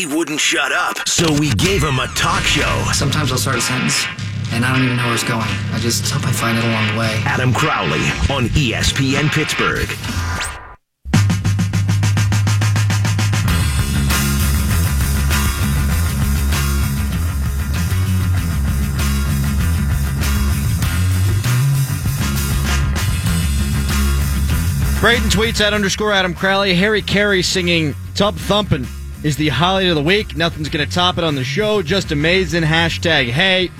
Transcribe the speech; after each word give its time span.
he 0.00 0.06
wouldn't 0.06 0.40
shut 0.40 0.72
up. 0.72 1.06
So 1.06 1.30
we 1.38 1.50
gave 1.50 1.82
him 1.82 1.98
a 1.98 2.06
talk 2.14 2.42
show. 2.42 2.84
Sometimes 2.94 3.32
I'll 3.32 3.38
start 3.38 3.58
a 3.58 3.60
sentence 3.60 4.02
and 4.50 4.64
I 4.64 4.72
don't 4.72 4.82
even 4.82 4.96
know 4.96 5.04
where 5.04 5.14
it's 5.14 5.24
going. 5.24 5.46
I 5.74 5.78
just 5.78 6.10
hope 6.10 6.26
I 6.26 6.32
find 6.32 6.56
it 6.56 6.64
along 6.64 6.94
the 6.94 6.98
way. 6.98 7.20
Adam 7.26 7.52
Crowley 7.52 8.00
on 8.34 8.48
ESPN 8.56 9.28
Pittsburgh. 9.30 9.88
Brayton 25.00 25.30
tweets 25.30 25.60
at 25.60 25.74
underscore 25.74 26.12
Adam 26.12 26.32
Crowley. 26.32 26.74
Harry 26.74 27.02
Caray 27.02 27.42
singing 27.42 27.94
Tub 28.14 28.36
Thumpin' 28.36 28.86
is 29.22 29.36
the 29.36 29.48
highlight 29.48 29.86
of 29.86 29.96
the 29.96 30.02
week. 30.02 30.36
Nothing's 30.36 30.68
going 30.68 30.86
to 30.86 30.92
top 30.92 31.18
it 31.18 31.24
on 31.24 31.34
the 31.34 31.44
show. 31.44 31.82
Just 31.82 32.12
amazing. 32.12 32.62
Hashtag 32.62 33.28
hey. 33.28 33.70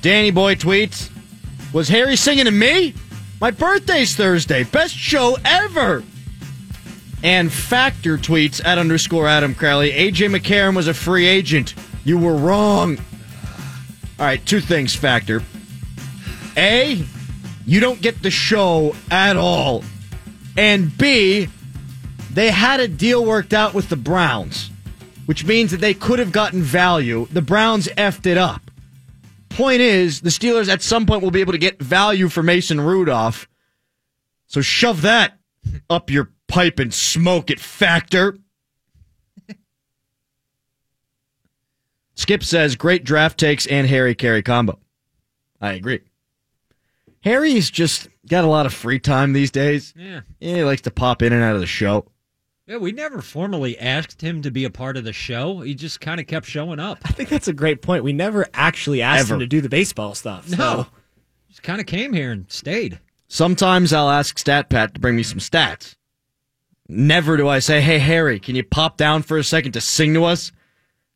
Danny 0.00 0.30
Boy 0.30 0.54
tweets 0.54 1.10
Was 1.72 1.88
Harry 1.88 2.16
singing 2.16 2.44
to 2.44 2.50
me? 2.50 2.94
My 3.40 3.50
birthday's 3.50 4.16
Thursday. 4.16 4.64
Best 4.64 4.94
show 4.94 5.36
ever. 5.44 6.02
And 7.22 7.52
Factor 7.52 8.16
tweets 8.16 8.64
at 8.64 8.78
underscore 8.78 9.26
Adam 9.26 9.54
Crowley. 9.54 9.90
AJ 9.90 10.36
McCarron 10.36 10.76
was 10.76 10.88
a 10.88 10.94
free 10.94 11.26
agent. 11.26 11.74
You 12.04 12.18
were 12.18 12.34
wrong. 12.34 12.98
All 14.18 14.26
right, 14.26 14.44
two 14.44 14.60
things, 14.60 14.94
Factor. 14.94 15.42
A, 16.56 17.04
you 17.66 17.80
don't 17.80 18.00
get 18.00 18.22
the 18.22 18.30
show 18.30 18.94
at 19.10 19.36
all. 19.36 19.84
And 20.56 20.96
B, 20.96 21.48
they 22.32 22.50
had 22.50 22.80
a 22.80 22.88
deal 22.88 23.24
worked 23.24 23.52
out 23.52 23.74
with 23.74 23.88
the 23.88 23.96
Browns, 23.96 24.70
which 25.26 25.44
means 25.44 25.70
that 25.70 25.80
they 25.80 25.94
could 25.94 26.18
have 26.18 26.32
gotten 26.32 26.62
value. 26.62 27.26
The 27.30 27.42
Browns 27.42 27.88
effed 27.88 28.26
it 28.26 28.38
up. 28.38 28.70
Point 29.48 29.80
is, 29.80 30.20
the 30.20 30.30
Steelers 30.30 30.68
at 30.68 30.82
some 30.82 31.06
point 31.06 31.22
will 31.22 31.30
be 31.30 31.40
able 31.40 31.52
to 31.52 31.58
get 31.58 31.82
value 31.82 32.28
for 32.28 32.42
Mason 32.42 32.80
Rudolph. 32.80 33.48
So 34.46 34.60
shove 34.60 35.02
that 35.02 35.38
up 35.90 36.10
your 36.10 36.30
pipe 36.46 36.78
and 36.78 36.92
smoke 36.92 37.50
it, 37.50 37.60
Factor. 37.60 38.36
Skip 42.14 42.42
says, 42.42 42.74
great 42.74 43.04
draft 43.04 43.38
takes 43.38 43.64
and 43.66 43.86
Harry 43.86 44.14
Caray 44.14 44.42
combo. 44.42 44.78
I 45.60 45.74
agree. 45.74 46.00
Harry's 47.22 47.70
just 47.70 48.08
got 48.28 48.44
a 48.44 48.48
lot 48.48 48.66
of 48.66 48.74
free 48.74 48.98
time 48.98 49.32
these 49.32 49.50
days. 49.50 49.94
Yeah. 49.96 50.20
yeah. 50.40 50.56
He 50.56 50.64
likes 50.64 50.82
to 50.82 50.90
pop 50.90 51.22
in 51.22 51.32
and 51.32 51.42
out 51.42 51.54
of 51.54 51.60
the 51.60 51.66
show. 51.66 52.06
Yeah, 52.68 52.76
we 52.76 52.92
never 52.92 53.22
formally 53.22 53.78
asked 53.78 54.20
him 54.20 54.42
to 54.42 54.50
be 54.50 54.64
a 54.64 54.70
part 54.70 54.98
of 54.98 55.04
the 55.04 55.12
show. 55.14 55.60
He 55.62 55.74
just 55.74 56.00
kind 56.02 56.20
of 56.20 56.26
kept 56.26 56.44
showing 56.46 56.78
up. 56.78 56.98
I 57.04 57.12
think 57.12 57.30
that's 57.30 57.48
a 57.48 57.52
great 57.54 57.80
point. 57.80 58.04
We 58.04 58.12
never 58.12 58.46
actually 58.52 59.00
asked 59.00 59.20
Ever. 59.22 59.34
him 59.34 59.40
to 59.40 59.46
do 59.46 59.62
the 59.62 59.70
baseball 59.70 60.14
stuff. 60.14 60.48
So. 60.48 60.56
No. 60.56 60.86
Just 61.48 61.62
kind 61.62 61.80
of 61.80 61.86
came 61.86 62.12
here 62.12 62.30
and 62.30 62.44
stayed. 62.52 63.00
Sometimes 63.26 63.92
I'll 63.94 64.10
ask 64.10 64.36
StatPat 64.38 64.92
to 64.92 65.00
bring 65.00 65.16
me 65.16 65.22
some 65.22 65.38
stats. 65.38 65.96
Never 66.88 67.38
do 67.38 67.48
I 67.48 67.58
say, 67.58 67.80
hey, 67.80 67.98
Harry, 67.98 68.38
can 68.38 68.54
you 68.54 68.64
pop 68.64 68.98
down 68.98 69.22
for 69.22 69.38
a 69.38 69.44
second 69.44 69.72
to 69.72 69.80
sing 69.80 70.12
to 70.14 70.24
us? 70.24 70.52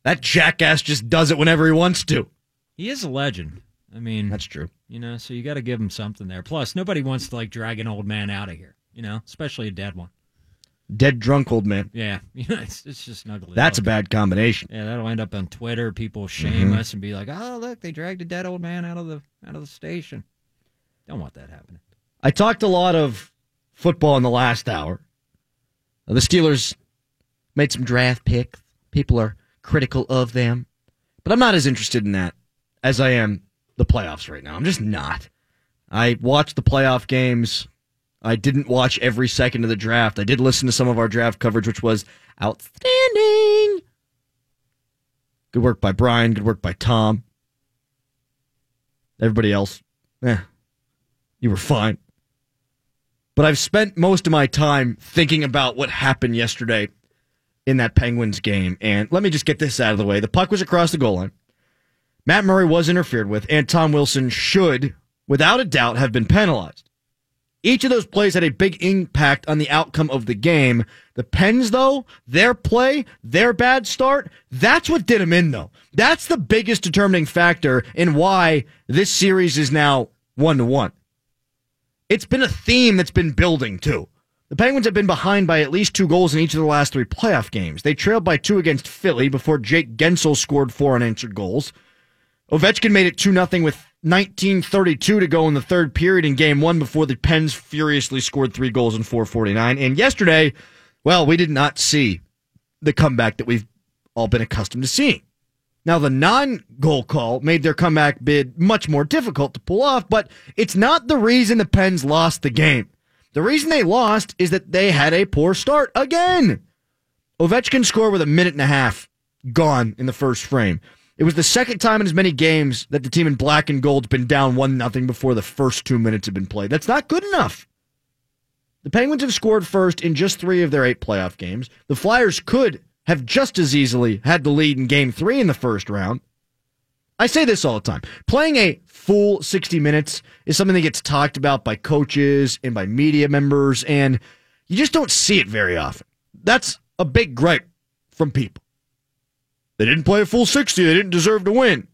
That 0.04 0.22
jackass 0.22 0.80
just 0.82 1.08
does 1.10 1.30
it 1.30 1.38
whenever 1.38 1.66
he 1.66 1.72
wants 1.72 2.02
to. 2.06 2.28
He 2.76 2.88
is 2.88 3.04
a 3.04 3.10
legend. 3.10 3.60
I 3.94 4.00
mean, 4.00 4.30
That's 4.30 4.44
true. 4.44 4.68
you 4.88 4.98
know, 4.98 5.18
so 5.18 5.34
you 5.34 5.42
got 5.42 5.54
to 5.54 5.62
give 5.62 5.78
him 5.78 5.90
something 5.90 6.28
there. 6.28 6.42
Plus, 6.42 6.74
nobody 6.74 7.02
wants 7.02 7.28
to 7.28 7.36
like 7.36 7.50
drag 7.50 7.78
an 7.78 7.86
old 7.88 8.06
man 8.06 8.30
out 8.30 8.48
of 8.48 8.56
here, 8.56 8.74
you 8.94 9.02
know, 9.02 9.20
especially 9.26 9.68
a 9.68 9.70
dead 9.70 9.94
one. 9.94 10.08
Dead 10.96 11.18
drunk 11.18 11.50
old 11.52 11.66
man. 11.66 11.90
Yeah, 11.92 12.20
you 12.34 12.44
know, 12.48 12.60
it's, 12.62 12.84
it's 12.86 13.04
just 13.04 13.24
an 13.24 13.32
ugly. 13.32 13.54
That's 13.54 13.78
a 13.78 13.82
bad 13.82 14.10
combination. 14.10 14.68
Yeah, 14.70 14.84
that'll 14.84 15.08
end 15.08 15.20
up 15.20 15.34
on 15.34 15.46
Twitter. 15.46 15.92
People 15.92 16.26
shame 16.28 16.72
Mhm. 16.72 16.78
us 16.78 16.92
and 16.92 17.00
be 17.00 17.14
like, 17.14 17.28
"Oh, 17.30 17.58
look, 17.60 17.80
they 17.80 17.92
dragged 17.92 18.20
a 18.22 18.24
dead 18.24 18.46
old 18.46 18.60
man 18.60 18.84
out 18.84 18.98
of 18.98 19.06
the 19.06 19.22
out 19.46 19.54
of 19.54 19.60
the 19.60 19.66
station." 19.66 20.24
Don't 21.08 21.20
want 21.20 21.34
that 21.34 21.50
happening. 21.50 21.80
I 22.22 22.30
talked 22.30 22.62
a 22.62 22.68
lot 22.68 22.94
of 22.94 23.32
football 23.74 24.16
in 24.16 24.22
the 24.22 24.30
last 24.30 24.68
hour. 24.68 25.00
The 26.06 26.20
Steelers 26.20 26.74
made 27.54 27.72
some 27.72 27.84
draft 27.84 28.24
picks. 28.24 28.62
People 28.90 29.18
are 29.18 29.36
critical 29.62 30.04
of 30.08 30.32
them. 30.32 30.66
But 31.24 31.32
I'm 31.32 31.38
not 31.38 31.54
as 31.54 31.66
interested 31.66 32.04
in 32.04 32.12
that 32.12 32.34
as 32.82 33.00
I 33.00 33.10
am 33.10 33.42
the 33.76 33.86
playoffs 33.86 34.28
right 34.30 34.42
now. 34.42 34.54
I'm 34.56 34.64
just 34.64 34.80
not. 34.80 35.28
I 35.90 36.18
watch 36.20 36.54
the 36.54 36.62
playoff 36.62 37.06
games. 37.06 37.66
I 38.22 38.36
didn't 38.36 38.68
watch 38.68 38.98
every 39.00 39.28
second 39.28 39.64
of 39.64 39.70
the 39.70 39.76
draft. 39.76 40.18
I 40.18 40.24
did 40.24 40.40
listen 40.40 40.66
to 40.66 40.72
some 40.72 40.88
of 40.88 40.98
our 40.98 41.08
draft 41.08 41.38
coverage, 41.38 41.66
which 41.66 41.82
was 41.82 42.04
outstanding. 42.42 43.80
Good 45.52 45.62
work 45.62 45.80
by 45.80 45.92
Brian. 45.92 46.32
Good 46.34 46.44
work 46.44 46.62
by 46.62 46.72
Tom. 46.72 47.24
Everybody 49.20 49.52
else, 49.52 49.82
eh, 50.24 50.38
you 51.40 51.50
were 51.50 51.56
fine. 51.56 51.98
But 53.34 53.44
I've 53.44 53.58
spent 53.58 53.96
most 53.96 54.26
of 54.26 54.30
my 54.30 54.46
time 54.46 54.96
thinking 55.00 55.44
about 55.44 55.76
what 55.76 55.90
happened 55.90 56.36
yesterday 56.36 56.88
in 57.66 57.76
that 57.78 57.94
Penguins 57.94 58.40
game. 58.40 58.76
And 58.80 59.10
let 59.12 59.22
me 59.22 59.30
just 59.30 59.44
get 59.44 59.58
this 59.58 59.80
out 59.80 59.92
of 59.92 59.98
the 59.98 60.04
way. 60.04 60.20
The 60.20 60.28
puck 60.28 60.50
was 60.50 60.60
across 60.62 60.92
the 60.92 60.98
goal 60.98 61.16
line. 61.16 61.32
Matt 62.26 62.44
Murray 62.44 62.64
was 62.64 62.88
interfered 62.88 63.28
with, 63.28 63.46
and 63.48 63.68
Tom 63.68 63.92
Wilson 63.92 64.28
should, 64.28 64.94
without 65.26 65.60
a 65.60 65.64
doubt, 65.64 65.96
have 65.96 66.12
been 66.12 66.26
penalized. 66.26 66.88
Each 67.62 67.84
of 67.84 67.90
those 67.90 68.06
plays 68.06 68.34
had 68.34 68.42
a 68.42 68.50
big 68.50 68.82
impact 68.82 69.48
on 69.48 69.58
the 69.58 69.70
outcome 69.70 70.10
of 70.10 70.26
the 70.26 70.34
game. 70.34 70.84
The 71.14 71.22
Pens, 71.22 71.70
though, 71.70 72.06
their 72.26 72.54
play, 72.54 73.04
their 73.22 73.52
bad 73.52 73.86
start, 73.86 74.30
that's 74.50 74.90
what 74.90 75.06
did 75.06 75.20
them 75.20 75.32
in, 75.32 75.52
though. 75.52 75.70
That's 75.92 76.26
the 76.26 76.38
biggest 76.38 76.82
determining 76.82 77.26
factor 77.26 77.84
in 77.94 78.14
why 78.14 78.64
this 78.88 79.10
series 79.10 79.58
is 79.58 79.70
now 79.70 80.08
one 80.34 80.58
to 80.58 80.64
one. 80.64 80.92
It's 82.08 82.26
been 82.26 82.42
a 82.42 82.48
theme 82.48 82.96
that's 82.96 83.12
been 83.12 83.30
building, 83.30 83.78
too. 83.78 84.08
The 84.48 84.56
Penguins 84.56 84.84
have 84.84 84.92
been 84.92 85.06
behind 85.06 85.46
by 85.46 85.62
at 85.62 85.70
least 85.70 85.94
two 85.94 86.08
goals 86.08 86.34
in 86.34 86.40
each 86.40 86.52
of 86.52 86.60
the 86.60 86.66
last 86.66 86.92
three 86.92 87.04
playoff 87.04 87.50
games. 87.50 87.82
They 87.82 87.94
trailed 87.94 88.24
by 88.24 88.36
two 88.36 88.58
against 88.58 88.88
Philly 88.88 89.28
before 89.28 89.56
Jake 89.56 89.96
Guentzel 89.96 90.36
scored 90.36 90.72
four 90.74 90.96
unanswered 90.96 91.34
goals. 91.34 91.72
Ovechkin 92.50 92.90
made 92.90 93.06
it 93.06 93.16
2 93.16 93.32
0 93.32 93.48
with 93.62 93.86
1932 94.02 95.20
to 95.20 95.26
go 95.28 95.46
in 95.46 95.54
the 95.54 95.62
third 95.62 95.94
period 95.94 96.24
in 96.24 96.34
game 96.34 96.60
one 96.60 96.78
before 96.78 97.06
the 97.06 97.14
Pens 97.14 97.54
furiously 97.54 98.20
scored 98.20 98.52
three 98.52 98.70
goals 98.70 98.96
in 98.96 99.04
449. 99.04 99.78
And 99.78 99.96
yesterday, 99.96 100.52
well, 101.04 101.24
we 101.24 101.36
did 101.36 101.50
not 101.50 101.78
see 101.78 102.20
the 102.80 102.92
comeback 102.92 103.36
that 103.36 103.46
we've 103.46 103.66
all 104.14 104.26
been 104.26 104.42
accustomed 104.42 104.82
to 104.82 104.88
seeing. 104.88 105.22
Now, 105.84 105.98
the 105.98 106.10
non 106.10 106.64
goal 106.80 107.04
call 107.04 107.40
made 107.40 107.62
their 107.62 107.74
comeback 107.74 108.18
bid 108.24 108.58
much 108.58 108.88
more 108.88 109.04
difficult 109.04 109.54
to 109.54 109.60
pull 109.60 109.82
off, 109.82 110.08
but 110.08 110.28
it's 110.56 110.76
not 110.76 111.06
the 111.06 111.16
reason 111.16 111.58
the 111.58 111.64
Pens 111.64 112.04
lost 112.04 112.42
the 112.42 112.50
game. 112.50 112.88
The 113.34 113.42
reason 113.42 113.70
they 113.70 113.82
lost 113.82 114.34
is 114.38 114.50
that 114.50 114.72
they 114.72 114.90
had 114.90 115.14
a 115.14 115.26
poor 115.26 115.54
start 115.54 115.90
again. 115.94 116.62
Ovechkin 117.40 117.84
scored 117.84 118.12
with 118.12 118.22
a 118.22 118.26
minute 118.26 118.54
and 118.54 118.62
a 118.62 118.66
half 118.66 119.08
gone 119.52 119.94
in 119.98 120.06
the 120.06 120.12
first 120.12 120.44
frame. 120.44 120.80
It 121.18 121.24
was 121.24 121.34
the 121.34 121.42
second 121.42 121.78
time 121.78 122.00
in 122.00 122.06
as 122.06 122.14
many 122.14 122.32
games 122.32 122.86
that 122.90 123.02
the 123.02 123.10
team 123.10 123.26
in 123.26 123.34
black 123.34 123.68
and 123.68 123.82
gold's 123.82 124.08
been 124.08 124.26
down 124.26 124.56
one 124.56 124.78
nothing 124.78 125.06
before 125.06 125.34
the 125.34 125.42
first 125.42 125.84
two 125.84 125.98
minutes 125.98 126.26
have 126.26 126.34
been 126.34 126.46
played. 126.46 126.70
That's 126.70 126.88
not 126.88 127.08
good 127.08 127.24
enough. 127.24 127.68
The 128.82 128.90
Penguins 128.90 129.22
have 129.22 129.34
scored 129.34 129.66
first 129.66 130.00
in 130.00 130.14
just 130.14 130.38
three 130.38 130.62
of 130.62 130.70
their 130.70 130.84
eight 130.84 131.00
playoff 131.00 131.36
games. 131.36 131.68
The 131.86 131.96
Flyers 131.96 132.40
could 132.40 132.82
have 133.04 133.24
just 133.24 133.58
as 133.58 133.76
easily 133.76 134.20
had 134.24 134.42
the 134.42 134.50
lead 134.50 134.78
in 134.78 134.86
game 134.86 135.12
three 135.12 135.40
in 135.40 135.46
the 135.46 135.54
first 135.54 135.90
round. 135.90 136.20
I 137.18 137.26
say 137.26 137.44
this 137.44 137.64
all 137.64 137.74
the 137.74 137.80
time. 137.80 138.02
Playing 138.26 138.56
a 138.56 138.80
full 138.86 139.42
60 139.42 139.78
minutes 139.78 140.22
is 140.46 140.56
something 140.56 140.74
that 140.74 140.80
gets 140.80 141.00
talked 141.00 141.36
about 141.36 141.62
by 141.62 141.76
coaches 141.76 142.58
and 142.64 142.74
by 142.74 142.86
media 142.86 143.28
members, 143.28 143.84
and 143.84 144.18
you 144.66 144.76
just 144.76 144.92
don't 144.92 145.10
see 145.10 145.38
it 145.38 145.46
very 145.46 145.76
often. 145.76 146.06
That's 146.42 146.80
a 146.98 147.04
big 147.04 147.34
gripe 147.34 147.68
from 148.10 148.32
people. 148.32 148.62
They 149.78 149.84
didn't 149.84 150.04
play 150.04 150.20
a 150.20 150.26
full 150.26 150.46
60, 150.46 150.84
they 150.84 150.94
didn't 150.94 151.10
deserve 151.10 151.44
to 151.44 151.52
win. 151.52 151.88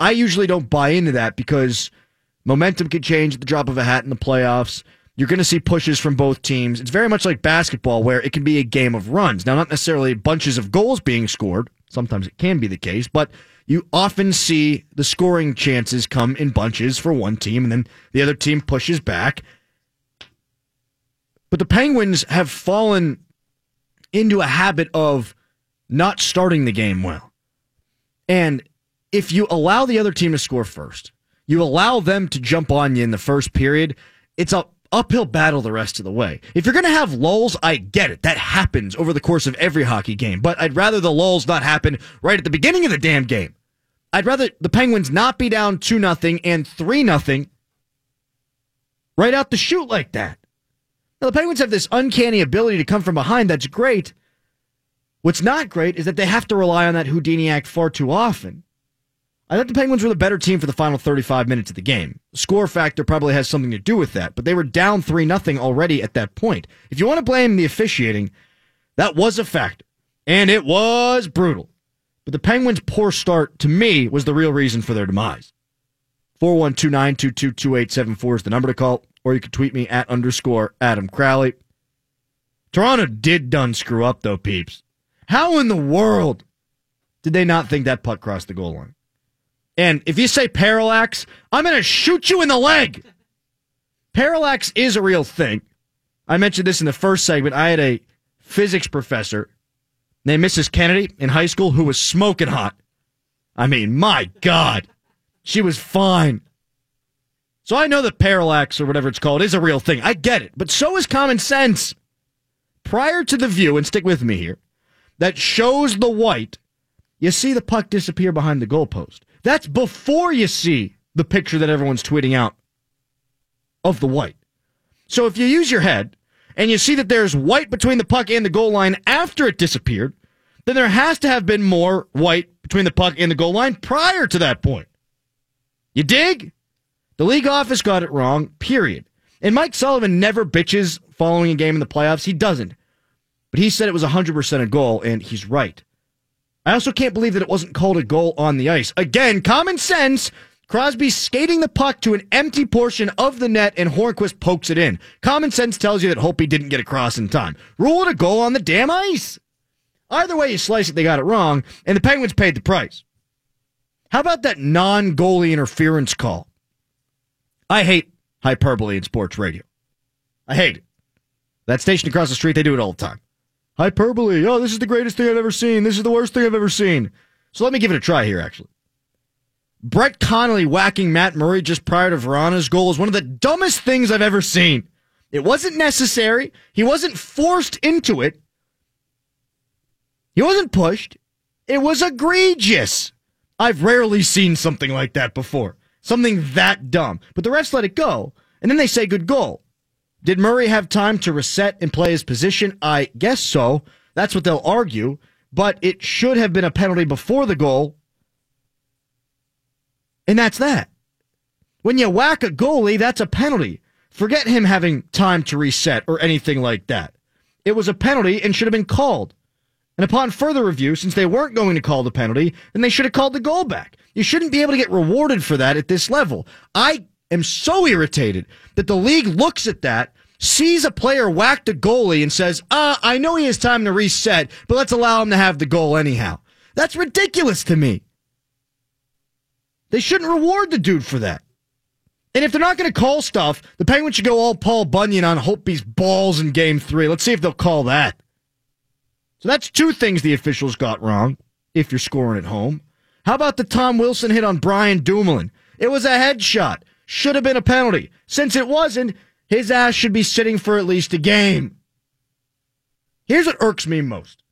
I 0.00 0.10
usually 0.10 0.46
don't 0.46 0.68
buy 0.68 0.90
into 0.90 1.12
that 1.12 1.36
because 1.36 1.90
momentum 2.44 2.88
can 2.88 3.02
change 3.02 3.34
at 3.34 3.40
the 3.40 3.46
drop 3.46 3.68
of 3.68 3.78
a 3.78 3.84
hat 3.84 4.04
in 4.04 4.10
the 4.10 4.16
playoffs. 4.16 4.82
You're 5.16 5.28
going 5.28 5.38
to 5.38 5.44
see 5.44 5.60
pushes 5.60 6.00
from 6.00 6.16
both 6.16 6.42
teams. 6.42 6.80
It's 6.80 6.90
very 6.90 7.08
much 7.08 7.24
like 7.24 7.40
basketball 7.40 8.02
where 8.02 8.20
it 8.20 8.32
can 8.32 8.42
be 8.42 8.58
a 8.58 8.64
game 8.64 8.94
of 8.94 9.10
runs. 9.10 9.46
Now, 9.46 9.54
not 9.54 9.70
necessarily 9.70 10.14
bunches 10.14 10.58
of 10.58 10.72
goals 10.72 11.00
being 11.00 11.28
scored. 11.28 11.70
Sometimes 11.88 12.26
it 12.26 12.36
can 12.38 12.58
be 12.58 12.66
the 12.66 12.76
case, 12.76 13.06
but 13.06 13.30
you 13.66 13.86
often 13.92 14.32
see 14.32 14.84
the 14.94 15.04
scoring 15.04 15.54
chances 15.54 16.06
come 16.06 16.34
in 16.36 16.50
bunches 16.50 16.98
for 16.98 17.12
one 17.12 17.36
team 17.36 17.62
and 17.62 17.70
then 17.70 17.86
the 18.12 18.20
other 18.20 18.34
team 18.34 18.60
pushes 18.60 19.00
back. 19.00 19.42
But 21.50 21.60
the 21.60 21.64
Penguins 21.64 22.24
have 22.24 22.50
fallen 22.50 23.20
into 24.12 24.40
a 24.40 24.46
habit 24.46 24.88
of 24.92 25.36
not 25.88 26.20
starting 26.20 26.64
the 26.64 26.72
game 26.72 27.02
well. 27.02 27.32
And 28.28 28.62
if 29.12 29.32
you 29.32 29.46
allow 29.50 29.86
the 29.86 29.98
other 29.98 30.12
team 30.12 30.32
to 30.32 30.38
score 30.38 30.64
first, 30.64 31.12
you 31.46 31.62
allow 31.62 32.00
them 32.00 32.28
to 32.28 32.40
jump 32.40 32.72
on 32.72 32.96
you 32.96 33.04
in 33.04 33.10
the 33.10 33.18
first 33.18 33.52
period, 33.52 33.96
it's 34.36 34.52
a, 34.52 34.66
uphill 34.94 35.24
battle 35.24 35.60
the 35.60 35.72
rest 35.72 35.98
of 35.98 36.04
the 36.04 36.12
way. 36.12 36.40
If 36.54 36.64
you're 36.64 36.72
going 36.72 36.84
to 36.84 36.90
have 36.90 37.12
lulls, 37.12 37.56
I 37.62 37.76
get 37.76 38.10
it. 38.10 38.22
That 38.22 38.38
happens 38.38 38.94
over 38.94 39.12
the 39.12 39.20
course 39.20 39.46
of 39.46 39.54
every 39.56 39.82
hockey 39.82 40.14
game, 40.14 40.40
but 40.40 40.60
I'd 40.60 40.76
rather 40.76 41.00
the 41.00 41.10
lulls 41.10 41.46
not 41.46 41.62
happen 41.62 41.98
right 42.22 42.38
at 42.38 42.44
the 42.44 42.50
beginning 42.50 42.84
of 42.84 42.92
the 42.92 42.98
damn 42.98 43.24
game. 43.24 43.54
I'd 44.12 44.26
rather 44.26 44.50
the 44.60 44.68
Penguins 44.68 45.10
not 45.10 45.36
be 45.36 45.48
down 45.48 45.78
2 45.78 45.98
nothing 45.98 46.40
and 46.44 46.66
3 46.66 47.02
nothing 47.02 47.50
right 49.18 49.34
out 49.34 49.50
the 49.50 49.56
chute 49.56 49.88
like 49.88 50.12
that. 50.12 50.38
Now, 51.20 51.28
the 51.28 51.32
Penguins 51.32 51.58
have 51.58 51.70
this 51.70 51.88
uncanny 51.90 52.40
ability 52.40 52.78
to 52.78 52.84
come 52.84 53.02
from 53.02 53.16
behind. 53.16 53.50
That's 53.50 53.66
great. 53.66 54.14
What's 55.24 55.40
not 55.40 55.70
great 55.70 55.96
is 55.96 56.04
that 56.04 56.16
they 56.16 56.26
have 56.26 56.46
to 56.48 56.54
rely 56.54 56.86
on 56.86 56.92
that 56.92 57.06
Houdini 57.06 57.48
act 57.48 57.66
far 57.66 57.88
too 57.88 58.10
often. 58.10 58.62
I 59.48 59.56
thought 59.56 59.68
the 59.68 59.72
Penguins 59.72 60.02
were 60.02 60.10
the 60.10 60.14
better 60.14 60.36
team 60.36 60.60
for 60.60 60.66
the 60.66 60.72
final 60.74 60.98
35 60.98 61.48
minutes 61.48 61.70
of 61.70 61.76
the 61.76 61.80
game. 61.80 62.20
Score 62.34 62.66
factor 62.66 63.04
probably 63.04 63.32
has 63.32 63.48
something 63.48 63.70
to 63.70 63.78
do 63.78 63.96
with 63.96 64.12
that, 64.12 64.34
but 64.34 64.44
they 64.44 64.52
were 64.52 64.62
down 64.62 65.00
3 65.00 65.24
nothing 65.24 65.58
already 65.58 66.02
at 66.02 66.12
that 66.12 66.34
point. 66.34 66.66
If 66.90 67.00
you 67.00 67.06
want 67.06 67.16
to 67.16 67.24
blame 67.24 67.56
the 67.56 67.64
officiating, 67.64 68.32
that 68.96 69.16
was 69.16 69.38
a 69.38 69.46
factor, 69.46 69.86
and 70.26 70.50
it 70.50 70.66
was 70.66 71.26
brutal. 71.26 71.70
But 72.26 72.32
the 72.32 72.38
Penguins' 72.38 72.80
poor 72.84 73.10
start, 73.10 73.58
to 73.60 73.68
me, 73.68 74.08
was 74.08 74.26
the 74.26 74.34
real 74.34 74.52
reason 74.52 74.82
for 74.82 74.92
their 74.92 75.06
demise. 75.06 75.54
412-922-2874 76.42 78.36
is 78.36 78.42
the 78.42 78.50
number 78.50 78.68
to 78.68 78.74
call, 78.74 79.06
or 79.24 79.32
you 79.32 79.40
can 79.40 79.52
tweet 79.52 79.72
me 79.72 79.88
at 79.88 80.10
underscore 80.10 80.74
Adam 80.82 81.08
Crowley. 81.08 81.54
Toronto 82.72 83.06
did 83.06 83.48
done 83.48 83.72
screw 83.72 84.04
up, 84.04 84.20
though, 84.20 84.36
peeps. 84.36 84.82
How 85.28 85.58
in 85.58 85.68
the 85.68 85.76
world 85.76 86.44
did 87.22 87.32
they 87.32 87.44
not 87.44 87.68
think 87.68 87.84
that 87.84 88.02
puck 88.02 88.20
crossed 88.20 88.48
the 88.48 88.54
goal 88.54 88.74
line? 88.74 88.94
And 89.76 90.02
if 90.06 90.18
you 90.18 90.28
say 90.28 90.46
parallax, 90.46 91.26
I'm 91.50 91.64
going 91.64 91.76
to 91.76 91.82
shoot 91.82 92.30
you 92.30 92.42
in 92.42 92.48
the 92.48 92.58
leg. 92.58 93.04
Parallax 94.12 94.72
is 94.76 94.96
a 94.96 95.02
real 95.02 95.24
thing. 95.24 95.62
I 96.28 96.36
mentioned 96.36 96.66
this 96.66 96.80
in 96.80 96.86
the 96.86 96.92
first 96.92 97.24
segment. 97.26 97.54
I 97.54 97.70
had 97.70 97.80
a 97.80 98.00
physics 98.38 98.86
professor 98.86 99.50
named 100.24 100.44
Mrs. 100.44 100.70
Kennedy 100.70 101.14
in 101.18 101.30
high 101.30 101.46
school 101.46 101.72
who 101.72 101.84
was 101.84 102.00
smoking 102.00 102.48
hot. 102.48 102.76
I 103.56 103.66
mean, 103.66 103.96
my 103.96 104.30
God, 104.40 104.86
she 105.42 105.60
was 105.60 105.78
fine. 105.78 106.40
So 107.64 107.76
I 107.76 107.86
know 107.86 108.02
that 108.02 108.18
parallax 108.18 108.80
or 108.80 108.86
whatever 108.86 109.08
it's 109.08 109.18
called 109.18 109.42
is 109.42 109.54
a 109.54 109.60
real 109.60 109.80
thing. 109.80 110.00
I 110.02 110.14
get 110.14 110.42
it. 110.42 110.52
But 110.56 110.70
so 110.70 110.96
is 110.96 111.06
common 111.06 111.38
sense. 111.38 111.94
Prior 112.84 113.24
to 113.24 113.36
the 113.36 113.48
view, 113.48 113.76
and 113.76 113.86
stick 113.86 114.04
with 114.04 114.22
me 114.22 114.36
here, 114.36 114.58
that 115.18 115.38
shows 115.38 115.98
the 115.98 116.10
white, 116.10 116.58
you 117.18 117.30
see 117.30 117.52
the 117.52 117.62
puck 117.62 117.90
disappear 117.90 118.32
behind 118.32 118.60
the 118.60 118.66
goalpost. 118.66 119.20
That's 119.42 119.66
before 119.66 120.32
you 120.32 120.46
see 120.46 120.96
the 121.14 121.24
picture 121.24 121.58
that 121.58 121.70
everyone's 121.70 122.02
tweeting 122.02 122.34
out 122.34 122.54
of 123.84 124.00
the 124.00 124.06
white. 124.06 124.36
So 125.06 125.26
if 125.26 125.36
you 125.36 125.46
use 125.46 125.70
your 125.70 125.82
head 125.82 126.16
and 126.56 126.70
you 126.70 126.78
see 126.78 126.94
that 126.96 127.08
there's 127.08 127.36
white 127.36 127.70
between 127.70 127.98
the 127.98 128.04
puck 128.04 128.30
and 128.30 128.44
the 128.44 128.50
goal 128.50 128.70
line 128.70 128.96
after 129.06 129.46
it 129.46 129.58
disappeared, 129.58 130.14
then 130.64 130.74
there 130.74 130.88
has 130.88 131.18
to 131.20 131.28
have 131.28 131.44
been 131.44 131.62
more 131.62 132.08
white 132.12 132.50
between 132.62 132.84
the 132.84 132.90
puck 132.90 133.14
and 133.18 133.30
the 133.30 133.36
goal 133.36 133.52
line 133.52 133.74
prior 133.74 134.26
to 134.26 134.38
that 134.38 134.62
point. 134.62 134.88
You 135.92 136.02
dig? 136.02 136.52
The 137.16 137.24
league 137.24 137.46
office 137.46 137.82
got 137.82 138.02
it 138.02 138.10
wrong, 138.10 138.48
period. 138.58 139.06
And 139.40 139.54
Mike 139.54 139.74
Sullivan 139.74 140.18
never 140.18 140.44
bitches 140.44 140.98
following 141.12 141.50
a 141.50 141.54
game 141.54 141.76
in 141.76 141.80
the 141.80 141.86
playoffs. 141.86 142.24
He 142.24 142.32
doesn't. 142.32 142.74
But 143.54 143.60
he 143.60 143.70
said 143.70 143.88
it 143.88 143.92
was 143.92 144.02
100% 144.02 144.60
a 144.62 144.66
goal, 144.66 145.00
and 145.02 145.22
he's 145.22 145.46
right. 145.46 145.80
I 146.66 146.72
also 146.72 146.90
can't 146.90 147.14
believe 147.14 147.34
that 147.34 147.42
it 147.42 147.48
wasn't 147.48 147.72
called 147.72 147.96
a 147.96 148.02
goal 148.02 148.34
on 148.36 148.56
the 148.56 148.68
ice. 148.68 148.92
Again, 148.96 149.42
common 149.42 149.78
sense. 149.78 150.32
Crosby 150.66 151.08
skating 151.08 151.60
the 151.60 151.68
puck 151.68 152.00
to 152.00 152.14
an 152.14 152.26
empty 152.32 152.66
portion 152.66 153.10
of 153.10 153.38
the 153.38 153.48
net 153.48 153.72
and 153.76 153.90
Hornqvist 153.90 154.40
pokes 154.40 154.70
it 154.70 154.78
in. 154.78 154.98
Common 155.20 155.52
sense 155.52 155.78
tells 155.78 156.02
you 156.02 156.08
that 156.08 156.18
Holtby 156.18 156.48
didn't 156.48 156.70
get 156.70 156.80
across 156.80 157.16
in 157.16 157.28
time. 157.28 157.54
Rule 157.78 158.02
it 158.02 158.08
a 158.08 158.14
goal 158.14 158.40
on 158.40 158.54
the 158.54 158.58
damn 158.58 158.90
ice. 158.90 159.38
Either 160.10 160.36
way 160.36 160.50
you 160.50 160.58
slice 160.58 160.88
it, 160.88 160.96
they 160.96 161.04
got 161.04 161.20
it 161.20 161.24
wrong, 161.24 161.62
and 161.86 161.96
the 161.96 162.00
Penguins 162.00 162.32
paid 162.32 162.56
the 162.56 162.60
price. 162.60 163.04
How 164.10 164.18
about 164.18 164.42
that 164.42 164.58
non 164.58 165.14
goalie 165.14 165.52
interference 165.52 166.12
call? 166.12 166.48
I 167.70 167.84
hate 167.84 168.12
hyperbole 168.42 168.96
in 168.96 169.04
sports 169.04 169.38
radio. 169.38 169.62
I 170.48 170.56
hate 170.56 170.78
it. 170.78 170.84
That 171.66 171.80
station 171.80 172.08
across 172.08 172.30
the 172.30 172.34
street, 172.34 172.54
they 172.54 172.64
do 172.64 172.74
it 172.74 172.80
all 172.80 172.90
the 172.90 172.98
time. 172.98 173.20
Hyperbole. 173.76 174.46
Oh, 174.46 174.60
this 174.60 174.72
is 174.72 174.78
the 174.78 174.86
greatest 174.86 175.16
thing 175.16 175.28
I've 175.28 175.36
ever 175.36 175.50
seen. 175.50 175.82
This 175.82 175.96
is 175.96 176.02
the 176.02 176.10
worst 176.10 176.34
thing 176.34 176.44
I've 176.44 176.54
ever 176.54 176.68
seen. 176.68 177.10
So 177.52 177.64
let 177.64 177.72
me 177.72 177.78
give 177.78 177.90
it 177.90 177.96
a 177.96 178.00
try 178.00 178.24
here, 178.24 178.40
actually. 178.40 178.68
Brett 179.82 180.18
Connolly 180.18 180.64
whacking 180.64 181.12
Matt 181.12 181.36
Murray 181.36 181.60
just 181.60 181.84
prior 181.84 182.10
to 182.10 182.16
Vrana's 182.16 182.68
goal 182.68 182.90
is 182.90 182.98
one 182.98 183.08
of 183.08 183.12
the 183.12 183.20
dumbest 183.20 183.80
things 183.80 184.10
I've 184.10 184.22
ever 184.22 184.40
seen. 184.40 184.88
It 185.30 185.44
wasn't 185.44 185.76
necessary. 185.76 186.52
He 186.72 186.82
wasn't 186.82 187.18
forced 187.18 187.76
into 187.78 188.22
it. 188.22 188.40
He 190.34 190.42
wasn't 190.42 190.72
pushed. 190.72 191.16
It 191.66 191.78
was 191.78 192.00
egregious. 192.00 193.12
I've 193.58 193.82
rarely 193.82 194.22
seen 194.22 194.56
something 194.56 194.90
like 194.90 195.12
that 195.14 195.34
before. 195.34 195.76
Something 196.00 196.44
that 196.52 196.90
dumb. 196.90 197.20
But 197.34 197.44
the 197.44 197.50
refs 197.50 197.72
let 197.72 197.84
it 197.84 197.94
go. 197.94 198.32
And 198.62 198.70
then 198.70 198.78
they 198.78 198.86
say 198.86 199.06
good 199.06 199.26
goal. 199.26 199.63
Did 200.24 200.38
Murray 200.38 200.68
have 200.68 200.88
time 200.88 201.18
to 201.20 201.32
reset 201.32 201.76
and 201.80 201.92
play 201.92 202.10
his 202.10 202.24
position? 202.24 202.78
I 202.80 203.10
guess 203.16 203.40
so. 203.40 203.82
That's 204.14 204.34
what 204.34 204.44
they'll 204.44 204.62
argue. 204.64 205.18
But 205.52 205.78
it 205.82 206.02
should 206.02 206.36
have 206.36 206.52
been 206.52 206.64
a 206.64 206.70
penalty 206.70 207.04
before 207.04 207.46
the 207.46 207.56
goal. 207.56 207.96
And 210.26 210.38
that's 210.38 210.58
that. 210.58 210.88
When 211.82 211.98
you 211.98 212.08
whack 212.08 212.42
a 212.42 212.48
goalie, 212.48 212.98
that's 212.98 213.20
a 213.20 213.26
penalty. 213.26 213.82
Forget 214.08 214.46
him 214.46 214.64
having 214.64 215.02
time 215.12 215.42
to 215.44 215.58
reset 215.58 216.04
or 216.08 216.20
anything 216.20 216.62
like 216.62 216.86
that. 216.86 217.14
It 217.64 217.72
was 217.72 217.88
a 217.88 217.94
penalty 217.94 218.42
and 218.42 218.56
should 218.56 218.66
have 218.66 218.72
been 218.72 218.84
called. 218.84 219.34
And 219.98 220.04
upon 220.04 220.30
further 220.30 220.64
review, 220.64 220.96
since 220.96 221.14
they 221.14 221.26
weren't 221.26 221.54
going 221.54 221.74
to 221.74 221.82
call 221.82 222.02
the 222.02 222.10
penalty, 222.10 222.54
then 222.72 222.82
they 222.82 222.88
should 222.88 223.04
have 223.04 223.12
called 223.12 223.32
the 223.32 223.40
goal 223.40 223.64
back. 223.64 223.96
You 224.14 224.22
shouldn't 224.22 224.52
be 224.52 224.62
able 224.62 224.72
to 224.72 224.78
get 224.78 224.90
rewarded 224.90 225.44
for 225.44 225.56
that 225.56 225.76
at 225.76 225.88
this 225.88 226.10
level. 226.10 226.46
I 226.74 227.04
am 227.30 227.42
so 227.42 227.86
irritated 227.86 228.46
that 228.76 228.86
the 228.86 228.96
league 228.96 229.26
looks 229.26 229.66
at 229.66 229.82
that, 229.82 230.13
sees 230.38 230.84
a 230.84 230.90
player 230.90 231.28
whack 231.30 231.64
the 231.64 231.74
goalie, 231.74 232.22
and 232.22 232.32
says, 232.32 232.62
ah, 232.70 232.98
I 233.02 233.18
know 233.18 233.36
he 233.36 233.46
has 233.46 233.58
time 233.58 233.84
to 233.84 233.92
reset, 233.92 234.50
but 234.68 234.76
let's 234.76 234.92
allow 234.92 235.22
him 235.22 235.30
to 235.30 235.36
have 235.36 235.58
the 235.58 235.66
goal 235.66 235.96
anyhow. 235.96 236.40
That's 236.74 236.96
ridiculous 236.96 237.64
to 237.64 237.76
me. 237.76 238.02
They 239.90 240.00
shouldn't 240.00 240.30
reward 240.30 240.70
the 240.70 240.78
dude 240.78 241.06
for 241.06 241.20
that. 241.20 241.42
And 242.34 242.44
if 242.44 242.50
they're 242.50 242.60
not 242.60 242.76
going 242.76 242.92
to 242.92 243.00
call 243.00 243.22
stuff, 243.22 243.62
the 243.78 243.84
Penguins 243.84 244.16
should 244.16 244.24
go 244.24 244.40
all 244.40 244.56
Paul 244.56 244.86
Bunyan 244.86 245.24
on 245.24 245.38
Holtby's 245.38 245.82
balls 245.82 246.40
in 246.40 246.50
game 246.50 246.80
three. 246.80 247.06
Let's 247.06 247.22
see 247.22 247.32
if 247.32 247.40
they'll 247.40 247.52
call 247.52 247.84
that. 247.84 248.20
So 249.38 249.48
that's 249.48 249.70
two 249.70 249.92
things 249.92 250.22
the 250.22 250.34
officials 250.34 250.74
got 250.74 251.00
wrong 251.00 251.36
if 251.74 251.92
you're 251.92 251.98
scoring 252.00 252.38
at 252.38 252.50
home. 252.50 252.82
How 253.24 253.34
about 253.34 253.56
the 253.56 253.64
Tom 253.64 253.98
Wilson 253.98 254.32
hit 254.32 254.42
on 254.42 254.56
Brian 254.56 254.98
Dumoulin? 254.98 255.52
It 255.78 255.88
was 255.88 256.04
a 256.04 256.08
headshot. 256.08 256.82
Should 257.06 257.36
have 257.36 257.44
been 257.44 257.56
a 257.56 257.62
penalty. 257.62 258.10
Since 258.26 258.56
it 258.56 258.66
wasn't, 258.66 259.16
his 259.46 259.70
ass 259.70 259.94
should 259.94 260.12
be 260.12 260.22
sitting 260.22 260.58
for 260.58 260.78
at 260.78 260.86
least 260.86 261.12
a 261.12 261.18
game. 261.18 261.76
Here's 263.26 263.46
what 263.46 263.56
irks 263.60 263.86
me 263.86 264.00
most. 264.00 264.42